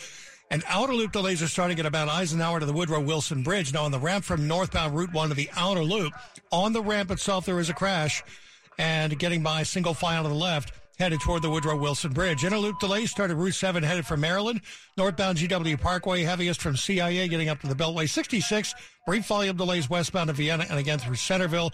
And 0.50 0.64
outer 0.68 0.94
loop 0.94 1.12
delays 1.12 1.42
are 1.44 1.48
starting 1.48 1.80
at 1.80 1.86
about 1.86 2.08
Eisenhower 2.08 2.62
to 2.62 2.66
the 2.66 2.74
Woodrow 2.74 3.02
Wilson 3.02 3.44
Bridge. 3.44 3.74
Now, 3.74 3.84
on 3.84 3.92
the 3.92 4.00
ramp 4.00 4.24
from 4.24 4.48
northbound 4.48 4.96
Route 4.96 5.14
1 5.14 5.30
to 5.30 5.36
the 5.36 5.50
outer 5.58 5.84
loop, 5.84 6.14
on 6.52 6.72
the 6.72 6.82
ramp 6.82 7.12
itself, 7.12 7.46
there 7.46 7.60
is 7.60 7.70
a 7.70 7.74
crash 7.74 8.24
and 8.78 9.18
getting 9.18 9.44
by 9.44 9.64
single 9.64 9.94
file 9.94 10.24
to 10.24 10.30
the 10.30 10.36
left 10.36 10.74
headed 11.00 11.22
toward 11.22 11.42
the 11.42 11.50
Woodrow 11.50 11.78
Wilson 11.78 12.12
Bridge. 12.12 12.42
Interloop 12.42 12.80
delays 12.80 13.12
started 13.12 13.36
Route 13.36 13.54
7 13.54 13.84
headed 13.84 14.06
for 14.06 14.18
Maryland. 14.18 14.62
Northbound 14.98 15.38
GW 15.38 15.80
Parkway, 15.80 16.24
heaviest 16.24 16.62
from 16.62 16.76
CIA 16.76 17.28
getting 17.28 17.50
up 17.50 17.62
to 17.62 17.68
the 17.68 17.76
Beltway 17.76 18.10
66. 18.10 18.74
Brief 19.06 19.26
volume 19.26 19.56
delays 19.56 19.90
westbound 19.90 20.28
to 20.28 20.34
Vienna 20.34 20.66
and 20.70 20.80
again 20.80 21.00
through 21.00 21.16
Centreville. 21.16 21.72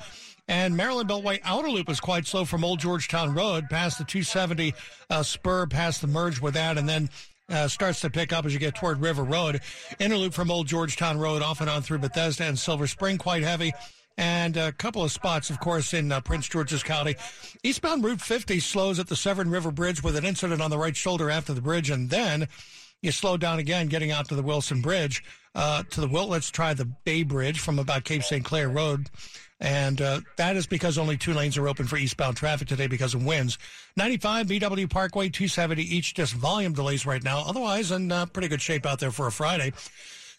And 0.47 0.75
Maryland 0.75 1.09
Beltway 1.09 1.39
outer 1.45 1.69
loop 1.69 1.89
is 1.89 2.01
quite 2.01 2.27
slow 2.27 2.43
from 2.43 2.65
Old 2.65 2.79
Georgetown 2.79 3.33
Road 3.33 3.69
past 3.69 3.97
the 3.97 4.03
270 4.03 4.73
uh, 5.09 5.23
spur, 5.23 5.67
past 5.67 6.01
the 6.01 6.07
merge 6.07 6.41
with 6.41 6.55
that, 6.55 6.77
and 6.77 6.87
then 6.87 7.09
uh, 7.49 7.67
starts 7.69 8.01
to 8.01 8.09
pick 8.09 8.33
up 8.33 8.45
as 8.45 8.53
you 8.53 8.59
get 8.59 8.75
toward 8.75 8.99
River 8.99 9.23
Road. 9.23 9.61
Interloop 10.01 10.33
from 10.33 10.51
Old 10.51 10.67
Georgetown 10.67 11.17
Road 11.17 11.41
off 11.41 11.61
and 11.61 11.69
on 11.69 11.81
through 11.81 11.99
Bethesda 11.99 12.43
and 12.43 12.59
Silver 12.59 12.87
Spring, 12.87 13.17
quite 13.17 13.43
heavy 13.43 13.71
and 14.17 14.57
a 14.57 14.71
couple 14.71 15.03
of 15.03 15.11
spots, 15.11 15.49
of 15.49 15.59
course, 15.59 15.93
in 15.93 16.11
uh, 16.11 16.21
Prince 16.21 16.47
George's 16.47 16.83
County. 16.83 17.15
Eastbound 17.63 18.03
Route 18.03 18.21
50 18.21 18.59
slows 18.59 18.99
at 18.99 19.07
the 19.07 19.15
Severn 19.15 19.49
River 19.49 19.71
Bridge 19.71 20.03
with 20.03 20.15
an 20.15 20.25
incident 20.25 20.61
on 20.61 20.69
the 20.69 20.77
right 20.77 20.95
shoulder 20.95 21.29
after 21.29 21.53
the 21.53 21.61
bridge, 21.61 21.89
and 21.89 22.09
then 22.09 22.47
you 23.01 23.11
slow 23.11 23.37
down 23.37 23.59
again 23.59 23.87
getting 23.87 24.11
out 24.11 24.29
to 24.29 24.35
the 24.35 24.43
Wilson 24.43 24.81
Bridge. 24.81 25.23
Uh, 25.55 25.83
to 25.91 26.01
the 26.01 26.07
Will, 26.07 26.27
let's 26.27 26.49
try 26.49 26.73
the 26.73 26.85
Bay 26.85 27.21
Bridge 27.23 27.59
from 27.59 27.77
about 27.77 28.05
Cape 28.05 28.23
St. 28.23 28.43
Clair 28.43 28.69
Road. 28.69 29.09
And 29.59 30.01
uh, 30.01 30.21
that 30.37 30.55
is 30.55 30.67
because 30.67 30.97
only 30.97 31.15
two 31.15 31.33
lanes 31.33 31.57
are 31.57 31.67
open 31.67 31.85
for 31.85 31.95
eastbound 31.95 32.37
traffic 32.37 32.67
today 32.67 32.87
because 32.87 33.13
of 33.13 33.25
winds. 33.25 33.57
95 33.95 34.47
BW 34.47 34.89
Parkway, 34.89 35.29
270 35.29 35.83
each, 35.83 36.15
just 36.15 36.33
volume 36.33 36.73
delays 36.73 37.05
right 37.05 37.23
now. 37.23 37.43
Otherwise, 37.47 37.91
in 37.91 38.11
uh, 38.11 38.25
pretty 38.25 38.47
good 38.47 38.61
shape 38.61 38.85
out 38.85 38.99
there 38.99 39.11
for 39.11 39.27
a 39.27 39.31
Friday. 39.31 39.71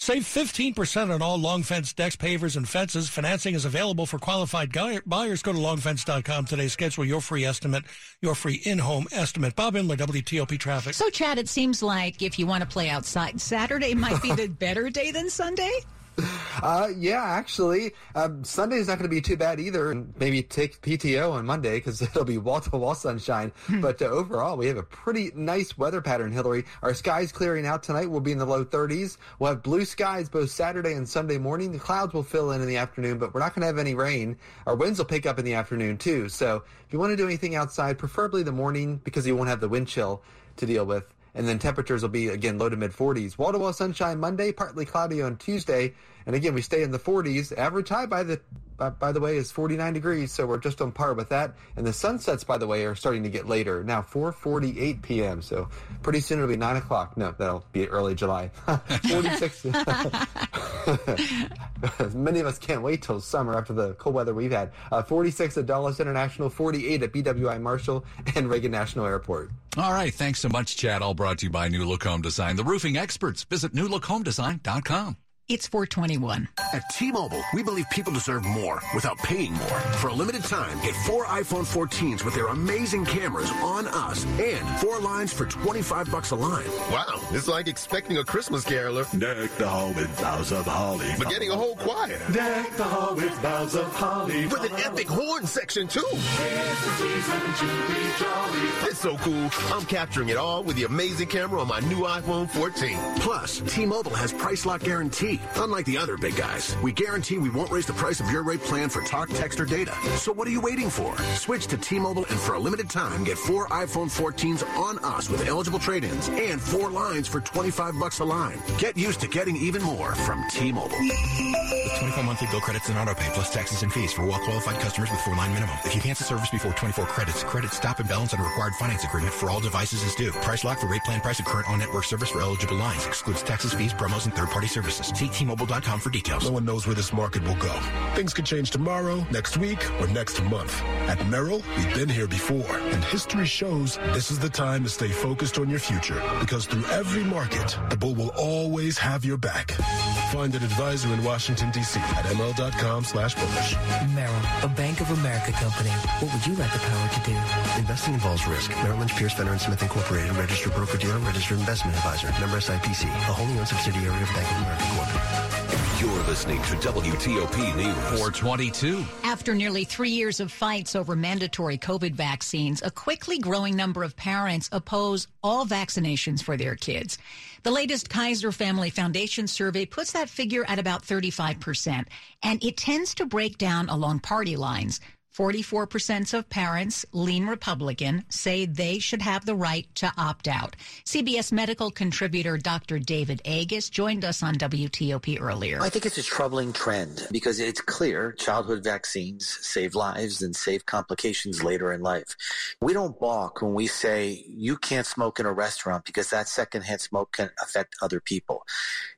Save 0.04 0.24
15% 0.24 1.14
on 1.14 1.22
all 1.22 1.38
long 1.38 1.62
fence 1.62 1.94
decks, 1.94 2.14
pavers, 2.14 2.58
and 2.58 2.68
fences. 2.68 3.08
Financing 3.08 3.54
is 3.54 3.64
available 3.64 4.04
for 4.04 4.18
qualified 4.18 4.70
buyers. 5.06 5.42
Go 5.42 5.54
to 5.54 5.58
longfence.com 5.58 6.44
today. 6.44 6.68
Schedule 6.68 7.06
your 7.06 7.22
free 7.22 7.46
estimate, 7.46 7.84
your 8.20 8.34
free 8.34 8.60
in-home 8.66 9.06
estimate. 9.12 9.56
Bob 9.56 9.76
Inman, 9.76 9.96
WTOP 9.96 10.58
Traffic. 10.58 10.92
So, 10.92 11.08
Chad, 11.08 11.38
it 11.38 11.48
seems 11.48 11.82
like 11.82 12.20
if 12.20 12.38
you 12.38 12.46
want 12.46 12.60
to 12.60 12.68
play 12.68 12.90
outside, 12.90 13.40
Saturday 13.40 13.94
might 13.94 14.20
be 14.20 14.30
the 14.34 14.46
better 14.46 14.90
day 14.90 15.10
than 15.10 15.30
Sunday? 15.30 15.72
Uh, 16.62 16.88
yeah, 16.96 17.22
actually, 17.22 17.92
um, 18.14 18.42
Sunday 18.42 18.76
is 18.76 18.86
not 18.86 18.96
going 18.96 19.10
to 19.10 19.14
be 19.14 19.20
too 19.20 19.36
bad 19.36 19.60
either. 19.60 19.90
And 19.90 20.14
maybe 20.18 20.42
take 20.42 20.80
PTO 20.80 21.32
on 21.32 21.44
Monday 21.44 21.76
because 21.76 22.00
it'll 22.02 22.24
be 22.24 22.38
wall 22.38 22.60
to 22.60 22.76
wall 22.76 22.94
sunshine. 22.94 23.52
Hmm. 23.66 23.80
but 23.80 24.00
uh, 24.00 24.06
overall, 24.06 24.56
we 24.56 24.66
have 24.68 24.76
a 24.76 24.82
pretty 24.82 25.30
nice 25.34 25.76
weather 25.76 26.00
pattern, 26.00 26.32
Hillary. 26.32 26.64
Our 26.80 26.94
skies 26.94 27.32
clearing 27.32 27.66
out 27.66 27.82
tonight 27.82 28.08
We'll 28.08 28.20
be 28.20 28.32
in 28.32 28.38
the 28.38 28.46
low 28.46 28.64
30s. 28.64 29.18
We'll 29.38 29.50
have 29.50 29.62
blue 29.62 29.84
skies 29.84 30.28
both 30.28 30.50
Saturday 30.50 30.94
and 30.94 31.08
Sunday 31.08 31.38
morning. 31.38 31.72
The 31.72 31.78
clouds 31.78 32.14
will 32.14 32.22
fill 32.22 32.52
in 32.52 32.62
in 32.62 32.68
the 32.68 32.76
afternoon, 32.76 33.18
but 33.18 33.34
we're 33.34 33.40
not 33.40 33.54
going 33.54 33.62
to 33.62 33.66
have 33.66 33.78
any 33.78 33.94
rain. 33.94 34.36
Our 34.66 34.76
winds 34.76 34.98
will 34.98 35.06
pick 35.06 35.26
up 35.26 35.38
in 35.38 35.44
the 35.44 35.54
afternoon 35.54 35.98
too. 35.98 36.28
So 36.28 36.62
if 36.86 36.92
you 36.92 36.98
want 36.98 37.10
to 37.10 37.16
do 37.16 37.26
anything 37.26 37.56
outside, 37.56 37.98
preferably 37.98 38.42
the 38.42 38.52
morning 38.52 39.00
because 39.04 39.26
you 39.26 39.36
won't 39.36 39.48
have 39.48 39.60
the 39.60 39.68
wind 39.68 39.88
chill 39.88 40.22
to 40.56 40.66
deal 40.66 40.86
with. 40.86 41.13
And 41.34 41.48
then 41.48 41.58
temperatures 41.58 42.02
will 42.02 42.10
be 42.10 42.28
again 42.28 42.58
low 42.58 42.68
to 42.68 42.76
mid 42.76 42.92
40s. 42.92 43.36
Wall 43.36 43.52
to 43.52 43.58
wall 43.58 43.72
sunshine 43.72 44.20
Monday, 44.20 44.52
partly 44.52 44.84
cloudy 44.84 45.20
on 45.20 45.36
Tuesday, 45.36 45.94
and 46.26 46.36
again 46.36 46.54
we 46.54 46.62
stay 46.62 46.82
in 46.82 46.90
the 46.90 46.98
40s. 46.98 47.56
Average 47.56 47.88
high 47.88 48.06
by 48.06 48.22
the 48.22 48.40
by, 48.76 48.90
by 48.90 49.12
the 49.12 49.20
way 49.20 49.36
is 49.36 49.50
49 49.50 49.92
degrees, 49.92 50.32
so 50.32 50.46
we're 50.46 50.58
just 50.58 50.80
on 50.80 50.92
par 50.92 51.14
with 51.14 51.28
that. 51.30 51.54
And 51.76 51.86
the 51.86 51.92
sunsets, 51.92 52.44
by 52.44 52.58
the 52.58 52.66
way, 52.66 52.84
are 52.86 52.94
starting 52.94 53.22
to 53.24 53.28
get 53.28 53.48
later 53.48 53.82
now, 53.84 54.02
4:48 54.02 55.02
p.m. 55.02 55.42
So 55.42 55.68
pretty 56.02 56.20
soon 56.20 56.38
it'll 56.38 56.48
be 56.48 56.56
nine 56.56 56.76
o'clock. 56.76 57.16
No, 57.16 57.34
that'll 57.36 57.64
be 57.72 57.88
early 57.88 58.14
July. 58.14 58.48
46. 59.08 59.66
Many 62.14 62.40
of 62.40 62.46
us 62.46 62.58
can't 62.58 62.82
wait 62.82 63.02
till 63.02 63.20
summer 63.20 63.56
after 63.56 63.72
the 63.72 63.94
cold 63.94 64.14
weather 64.14 64.34
we've 64.34 64.52
had. 64.52 64.72
Uh, 64.90 65.02
46 65.02 65.58
at 65.58 65.66
Dulles 65.66 66.00
International, 66.00 66.50
48 66.50 67.02
at 67.02 67.12
BWI 67.12 67.60
Marshall 67.60 68.04
and 68.34 68.48
Reagan 68.48 68.72
National 68.72 69.06
Airport. 69.06 69.50
All 69.76 69.92
right. 69.92 70.12
Thanks 70.12 70.40
so 70.40 70.48
much, 70.48 70.76
Chad. 70.76 71.02
All 71.02 71.14
brought 71.14 71.38
to 71.38 71.46
you 71.46 71.50
by 71.50 71.68
New 71.68 71.84
Look 71.84 72.04
Home 72.04 72.22
Design, 72.22 72.56
the 72.56 72.64
roofing 72.64 72.96
experts. 72.96 73.44
Visit 73.44 73.72
newlookhomedesign.com. 73.72 75.16
It's 75.46 75.66
421. 75.68 76.48
At 76.72 76.88
T-Mobile, 76.88 77.42
we 77.52 77.62
believe 77.62 77.84
people 77.90 78.10
deserve 78.14 78.46
more 78.46 78.80
without 78.94 79.18
paying 79.18 79.52
more. 79.52 79.78
For 80.00 80.08
a 80.08 80.12
limited 80.14 80.42
time, 80.44 80.80
get 80.80 80.94
four 81.04 81.26
iPhone 81.26 81.66
14s 81.66 82.24
with 82.24 82.34
their 82.34 82.46
amazing 82.46 83.04
cameras 83.04 83.50
on 83.62 83.86
us 83.88 84.24
and 84.40 84.66
four 84.80 84.98
lines 85.00 85.34
for 85.34 85.44
25 85.44 86.10
bucks 86.10 86.30
a 86.30 86.34
line. 86.34 86.66
Wow, 86.90 87.20
it's 87.30 87.46
like 87.46 87.68
expecting 87.68 88.16
a 88.16 88.24
Christmas 88.24 88.64
caroler. 88.64 89.04
Deck 89.18 89.50
the 89.58 89.68
hall 89.68 89.92
with 89.92 90.18
boughs 90.18 90.50
of 90.50 90.64
holly. 90.64 91.12
But 91.18 91.28
getting 91.28 91.50
a 91.50 91.56
whole 91.56 91.76
choir. 91.76 92.18
Deck 92.32 92.70
the 92.78 92.84
hall 92.84 93.14
with 93.14 93.42
boughs 93.42 93.74
of 93.74 93.94
holly. 93.94 94.46
With 94.46 94.62
an 94.62 94.72
epic 94.80 95.08
horn 95.08 95.46
section, 95.46 95.86
too. 95.88 96.00
It's 96.10 96.84
the 96.86 96.92
season 96.96 97.40
to 97.40 97.92
be 97.92 98.00
jolly. 98.18 98.88
It's 98.88 98.98
so 98.98 99.18
cool. 99.18 99.50
I'm 99.76 99.84
capturing 99.84 100.30
it 100.30 100.38
all 100.38 100.62
with 100.62 100.76
the 100.76 100.84
amazing 100.84 101.28
camera 101.28 101.60
on 101.60 101.68
my 101.68 101.80
new 101.80 101.98
iPhone 101.98 102.48
14. 102.48 102.96
Plus, 103.16 103.60
T-Mobile 103.60 104.14
has 104.14 104.32
price 104.32 104.64
lock 104.64 104.80
guarantee. 104.80 105.33
Unlike 105.56 105.86
the 105.86 105.98
other 105.98 106.16
big 106.16 106.36
guys, 106.36 106.76
we 106.82 106.92
guarantee 106.92 107.38
we 107.38 107.50
won't 107.50 107.70
raise 107.70 107.86
the 107.86 107.92
price 107.92 108.20
of 108.20 108.30
your 108.30 108.42
rate 108.42 108.60
plan 108.60 108.88
for 108.88 109.02
talk, 109.02 109.28
text, 109.30 109.60
or 109.60 109.64
data. 109.64 109.94
So 110.16 110.32
what 110.32 110.46
are 110.46 110.50
you 110.50 110.60
waiting 110.60 110.90
for? 110.90 111.16
Switch 111.36 111.66
to 111.68 111.76
T-Mobile 111.76 112.26
and 112.30 112.38
for 112.38 112.54
a 112.54 112.58
limited 112.58 112.88
time, 112.90 113.24
get 113.24 113.38
four 113.38 113.66
iPhone 113.68 114.10
14s 114.10 114.66
on 114.76 114.98
us 115.00 115.28
with 115.28 115.46
eligible 115.46 115.78
trade-ins 115.78 116.28
and 116.28 116.60
four 116.60 116.90
lines 116.90 117.28
for 117.28 117.40
25 117.40 117.98
bucks 117.98 118.20
a 118.20 118.24
line. 118.24 118.60
Get 118.78 118.96
used 118.96 119.20
to 119.20 119.28
getting 119.28 119.56
even 119.56 119.82
more 119.82 120.14
from 120.14 120.44
T-Mobile. 120.50 120.98
With 120.98 121.98
24 121.98 122.24
monthly 122.24 122.48
bill 122.50 122.60
credits 122.60 122.88
and 122.88 122.98
auto 122.98 123.14
pay 123.14 123.30
plus 123.34 123.52
taxes 123.52 123.82
and 123.82 123.92
fees 123.92 124.12
for 124.12 124.24
well-qualified 124.24 124.80
customers 124.80 125.10
with 125.10 125.20
four-line 125.20 125.52
minimum. 125.52 125.76
If 125.84 125.94
you 125.94 126.00
cancel 126.00 126.26
service 126.26 126.50
before 126.50 126.72
24 126.72 127.06
credits, 127.06 127.44
credit 127.44 127.72
stop 127.72 127.98
and 128.00 128.08
balance 128.08 128.32
on 128.34 128.40
a 128.40 128.42
required 128.42 128.74
finance 128.74 129.04
agreement 129.04 129.34
for 129.34 129.50
all 129.50 129.60
devices 129.60 130.02
is 130.02 130.14
due. 130.14 130.30
Price 130.30 130.64
lock 130.64 130.78
for 130.78 130.86
rate 130.86 131.02
plan 131.04 131.20
price 131.20 131.38
of 131.38 131.44
current 131.44 131.68
on-network 131.68 132.04
service 132.04 132.30
for 132.30 132.40
eligible 132.40 132.76
lines. 132.76 133.06
Excludes 133.06 133.42
taxes, 133.42 133.74
fees, 133.74 133.92
promos, 133.92 134.24
and 134.24 134.34
third-party 134.34 134.66
services. 134.66 135.12
See 135.24 135.46
T-Mobile.com 135.46 136.00
for 136.00 136.10
details. 136.10 136.44
No 136.44 136.52
one 136.52 136.66
knows 136.66 136.86
where 136.86 136.94
this 136.94 137.10
market 137.10 137.42
will 137.44 137.54
go. 137.54 137.72
Things 138.14 138.34
could 138.34 138.44
change 138.44 138.70
tomorrow, 138.70 139.26
next 139.30 139.56
week, 139.56 139.80
or 139.98 140.06
next 140.08 140.42
month. 140.44 140.82
At 141.08 141.26
Merrill, 141.28 141.62
we've 141.78 141.94
been 141.94 142.10
here 142.10 142.26
before, 142.26 142.76
and 142.92 143.02
history 143.04 143.46
shows 143.46 143.96
this 144.12 144.30
is 144.30 144.38
the 144.38 144.50
time 144.50 144.84
to 144.84 144.90
stay 144.90 145.08
focused 145.08 145.56
on 145.56 145.70
your 145.70 145.78
future 145.78 146.20
because 146.40 146.66
through 146.66 146.84
every 146.92 147.24
market, 147.24 147.78
the 147.88 147.96
bull 147.96 148.14
will 148.14 148.32
always 148.36 148.98
have 148.98 149.24
your 149.24 149.38
back. 149.38 149.70
Find 150.30 150.54
an 150.54 150.62
advisor 150.62 151.08
in 151.14 151.24
Washington, 151.24 151.70
D.C. 151.70 151.98
at 152.00 152.26
ml.com 152.26 153.04
slash 153.04 153.34
bullish. 153.34 153.76
Merrill, 154.14 154.42
a 154.62 154.68
Bank 154.68 155.00
of 155.00 155.10
America 155.20 155.52
company. 155.52 155.90
What 156.20 156.34
would 156.34 156.46
you 156.46 156.54
like 156.56 156.72
the 156.72 156.80
power 156.80 157.08
to 157.08 157.20
do? 157.24 157.36
Investing 157.80 158.14
involves 158.14 158.46
risk. 158.46 158.70
Merrill 158.82 158.98
Lynch, 158.98 159.16
Pierce, 159.16 159.32
Fenner 159.32 159.56
& 159.58 159.58
Smith 159.58 159.80
Incorporated, 159.80 160.36
registered 160.36 160.74
broker-dealer, 160.74 161.18
registered 161.20 161.60
investment 161.60 161.96
advisor, 161.96 162.28
member 162.40 162.58
SIPC, 162.58 163.04
a 163.04 163.32
wholly 163.32 163.58
owned 163.58 163.68
subsidiary 163.68 164.22
of 164.22 164.28
Bank 164.34 164.50
of 164.50 164.56
America 164.58 164.84
Corp. 164.96 165.13
You're 166.00 166.22
listening 166.24 166.60
to 166.62 166.74
WTOP 166.76 167.76
News. 167.76 168.20
422. 168.20 169.04
After 169.22 169.54
nearly 169.54 169.84
three 169.84 170.10
years 170.10 170.40
of 170.40 170.52
fights 170.52 170.94
over 170.94 171.16
mandatory 171.16 171.78
COVID 171.78 172.14
vaccines, 172.14 172.82
a 172.82 172.90
quickly 172.90 173.38
growing 173.38 173.76
number 173.76 174.02
of 174.02 174.16
parents 174.16 174.68
oppose 174.72 175.28
all 175.42 175.64
vaccinations 175.64 176.42
for 176.42 176.56
their 176.56 176.74
kids. 176.74 177.18
The 177.62 177.70
latest 177.70 178.10
Kaiser 178.10 178.52
Family 178.52 178.90
Foundation 178.90 179.46
survey 179.46 179.86
puts 179.86 180.12
that 180.12 180.28
figure 180.28 180.66
at 180.68 180.78
about 180.78 181.02
35%, 181.02 182.06
and 182.42 182.62
it 182.62 182.76
tends 182.76 183.14
to 183.14 183.24
break 183.24 183.56
down 183.56 183.88
along 183.88 184.20
party 184.20 184.56
lines. 184.56 185.00
44% 185.34 186.32
of 186.32 186.48
parents 186.48 187.04
lean 187.12 187.46
Republican, 187.48 188.24
say 188.28 188.66
they 188.66 189.00
should 189.00 189.20
have 189.20 189.44
the 189.44 189.54
right 189.56 189.88
to 189.96 190.12
opt 190.16 190.46
out. 190.46 190.76
CBS 191.04 191.50
medical 191.50 191.90
contributor 191.90 192.56
Dr. 192.56 193.00
David 193.00 193.42
Agus 193.44 193.90
joined 193.90 194.24
us 194.24 194.44
on 194.44 194.54
WTOP 194.54 195.40
earlier. 195.40 195.80
I 195.80 195.88
think 195.88 196.06
it's 196.06 196.18
a 196.18 196.22
troubling 196.22 196.72
trend 196.72 197.26
because 197.32 197.58
it's 197.58 197.80
clear 197.80 198.30
childhood 198.32 198.84
vaccines 198.84 199.58
save 199.60 199.96
lives 199.96 200.40
and 200.40 200.54
save 200.54 200.86
complications 200.86 201.64
later 201.64 201.92
in 201.92 202.00
life. 202.00 202.36
We 202.80 202.92
don't 202.92 203.18
balk 203.18 203.60
when 203.60 203.74
we 203.74 203.88
say 203.88 204.44
you 204.46 204.76
can't 204.76 205.06
smoke 205.06 205.40
in 205.40 205.46
a 205.46 205.52
restaurant 205.52 206.04
because 206.04 206.30
that 206.30 206.46
secondhand 206.46 207.00
smoke 207.00 207.32
can 207.32 207.50
affect 207.60 207.96
other 208.00 208.20
people. 208.20 208.64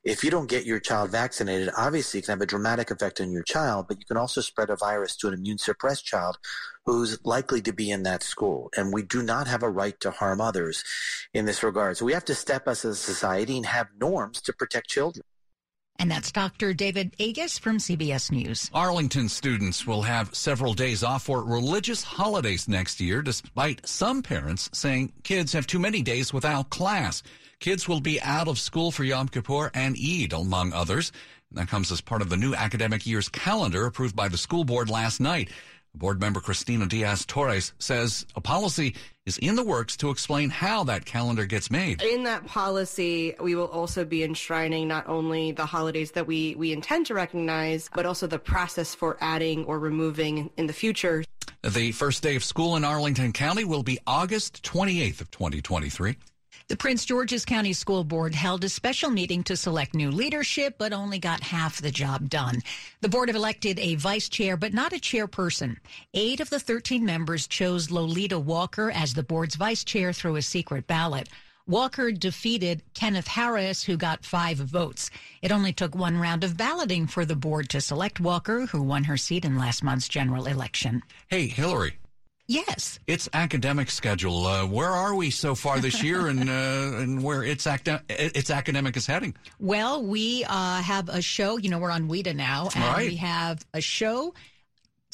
If 0.02 0.24
you 0.24 0.30
don't 0.30 0.48
get 0.48 0.64
your 0.64 0.80
child 0.80 1.10
vaccinated, 1.10 1.68
obviously 1.76 2.20
it 2.20 2.24
can 2.24 2.32
have 2.32 2.40
a 2.40 2.46
dramatic 2.46 2.90
effect 2.90 3.20
on 3.20 3.32
your 3.32 3.42
child, 3.42 3.86
but 3.88 3.98
you 3.98 4.06
can 4.06 4.16
also 4.16 4.40
spread 4.40 4.70
a 4.70 4.76
virus 4.76 5.14
to 5.16 5.28
an 5.28 5.34
immune 5.34 5.58
suppressed 5.58 6.05
child 6.06 6.38
who's 6.86 7.18
likely 7.26 7.60
to 7.62 7.72
be 7.72 7.90
in 7.90 8.04
that 8.04 8.22
school. 8.22 8.70
And 8.76 8.92
we 8.92 9.02
do 9.02 9.22
not 9.22 9.48
have 9.48 9.62
a 9.62 9.68
right 9.68 9.98
to 10.00 10.10
harm 10.10 10.40
others 10.40 10.84
in 11.34 11.44
this 11.44 11.62
regard. 11.62 11.96
So 11.96 12.04
we 12.04 12.12
have 12.12 12.24
to 12.26 12.34
step 12.34 12.68
as 12.68 12.84
a 12.84 12.94
society 12.94 13.56
and 13.56 13.66
have 13.66 13.88
norms 14.00 14.40
to 14.42 14.52
protect 14.52 14.88
children. 14.88 15.24
And 15.98 16.10
that's 16.10 16.30
Dr. 16.30 16.74
David 16.74 17.16
Agus 17.18 17.58
from 17.58 17.78
CBS 17.78 18.30
News. 18.30 18.70
Arlington 18.74 19.28
students 19.28 19.86
will 19.86 20.02
have 20.02 20.34
several 20.34 20.74
days 20.74 21.02
off 21.02 21.24
for 21.24 21.42
religious 21.42 22.02
holidays 22.02 22.68
next 22.68 23.00
year, 23.00 23.22
despite 23.22 23.86
some 23.86 24.22
parents 24.22 24.68
saying 24.72 25.12
kids 25.24 25.54
have 25.54 25.66
too 25.66 25.78
many 25.78 26.02
days 26.02 26.32
without 26.34 26.68
class. 26.68 27.22
Kids 27.60 27.88
will 27.88 28.00
be 28.00 28.20
out 28.20 28.48
of 28.48 28.58
school 28.58 28.90
for 28.90 29.04
Yom 29.04 29.28
Kippur 29.28 29.70
and 29.72 29.96
Eid, 29.96 30.34
among 30.34 30.74
others. 30.74 31.12
That 31.52 31.68
comes 31.68 31.90
as 31.90 32.02
part 32.02 32.20
of 32.20 32.28
the 32.28 32.36
new 32.36 32.54
academic 32.54 33.06
year's 33.06 33.30
calendar 33.30 33.86
approved 33.86 34.14
by 34.14 34.28
the 34.28 34.36
school 34.36 34.64
board 34.64 34.90
last 34.90 35.20
night. 35.20 35.48
Board 35.96 36.20
member 36.20 36.40
Christina 36.40 36.86
Diaz 36.86 37.24
Torres 37.24 37.72
says 37.78 38.26
a 38.36 38.40
policy 38.40 38.94
is 39.24 39.38
in 39.38 39.56
the 39.56 39.64
works 39.64 39.96
to 39.96 40.10
explain 40.10 40.50
how 40.50 40.84
that 40.84 41.06
calendar 41.06 41.46
gets 41.46 41.70
made. 41.70 42.02
In 42.02 42.24
that 42.24 42.46
policy, 42.46 43.34
we 43.40 43.54
will 43.54 43.68
also 43.68 44.04
be 44.04 44.22
enshrining 44.22 44.88
not 44.88 45.08
only 45.08 45.52
the 45.52 45.64
holidays 45.64 46.12
that 46.12 46.26
we, 46.26 46.54
we 46.54 46.72
intend 46.72 47.06
to 47.06 47.14
recognize, 47.14 47.88
but 47.94 48.04
also 48.04 48.26
the 48.26 48.38
process 48.38 48.94
for 48.94 49.16
adding 49.20 49.64
or 49.64 49.78
removing 49.78 50.50
in 50.56 50.66
the 50.66 50.72
future. 50.72 51.24
The 51.62 51.92
first 51.92 52.22
day 52.22 52.36
of 52.36 52.44
school 52.44 52.76
in 52.76 52.84
Arlington 52.84 53.32
County 53.32 53.64
will 53.64 53.82
be 53.82 53.98
August 54.06 54.62
28th 54.62 55.22
of 55.22 55.30
2023. 55.30 56.16
The 56.68 56.76
Prince 56.76 57.04
George's 57.04 57.44
County 57.44 57.72
School 57.72 58.02
Board 58.02 58.34
held 58.34 58.64
a 58.64 58.68
special 58.68 59.08
meeting 59.08 59.44
to 59.44 59.56
select 59.56 59.94
new 59.94 60.10
leadership, 60.10 60.74
but 60.78 60.92
only 60.92 61.20
got 61.20 61.40
half 61.40 61.80
the 61.80 61.92
job 61.92 62.28
done. 62.28 62.60
The 63.02 63.08
board 63.08 63.28
have 63.28 63.36
elected 63.36 63.78
a 63.78 63.94
vice 63.94 64.28
chair, 64.28 64.56
but 64.56 64.74
not 64.74 64.92
a 64.92 64.96
chairperson. 64.96 65.76
Eight 66.12 66.40
of 66.40 66.50
the 66.50 66.58
13 66.58 67.04
members 67.04 67.46
chose 67.46 67.92
Lolita 67.92 68.36
Walker 68.36 68.90
as 68.90 69.14
the 69.14 69.22
board's 69.22 69.54
vice 69.54 69.84
chair 69.84 70.12
through 70.12 70.34
a 70.34 70.42
secret 70.42 70.88
ballot. 70.88 71.28
Walker 71.68 72.10
defeated 72.10 72.82
Kenneth 72.94 73.28
Harris, 73.28 73.84
who 73.84 73.96
got 73.96 74.24
five 74.24 74.56
votes. 74.56 75.08
It 75.42 75.52
only 75.52 75.72
took 75.72 75.94
one 75.94 76.18
round 76.18 76.42
of 76.42 76.56
balloting 76.56 77.06
for 77.06 77.24
the 77.24 77.36
board 77.36 77.68
to 77.70 77.80
select 77.80 78.18
Walker, 78.18 78.66
who 78.66 78.82
won 78.82 79.04
her 79.04 79.16
seat 79.16 79.44
in 79.44 79.56
last 79.56 79.84
month's 79.84 80.08
general 80.08 80.46
election. 80.46 81.04
Hey, 81.28 81.46
Hillary. 81.46 81.96
Yes. 82.48 83.00
It's 83.08 83.28
academic 83.32 83.90
schedule. 83.90 84.46
Uh, 84.46 84.66
where 84.66 84.90
are 84.90 85.14
we 85.16 85.30
so 85.30 85.54
far 85.56 85.80
this 85.80 86.02
year, 86.02 86.28
and 86.28 86.48
uh, 86.48 86.98
and 86.98 87.22
where 87.22 87.42
its 87.42 87.66
acad- 87.66 88.02
its 88.08 88.50
academic 88.50 88.96
is 88.96 89.06
heading? 89.06 89.34
Well, 89.58 90.04
we 90.04 90.44
uh, 90.44 90.80
have 90.82 91.08
a 91.08 91.20
show. 91.20 91.56
You 91.56 91.70
know, 91.70 91.78
we're 91.78 91.90
on 91.90 92.08
WIDA 92.08 92.36
now, 92.36 92.68
and 92.74 92.84
Right. 92.84 93.08
we 93.08 93.16
have 93.16 93.64
a 93.74 93.80
show 93.80 94.32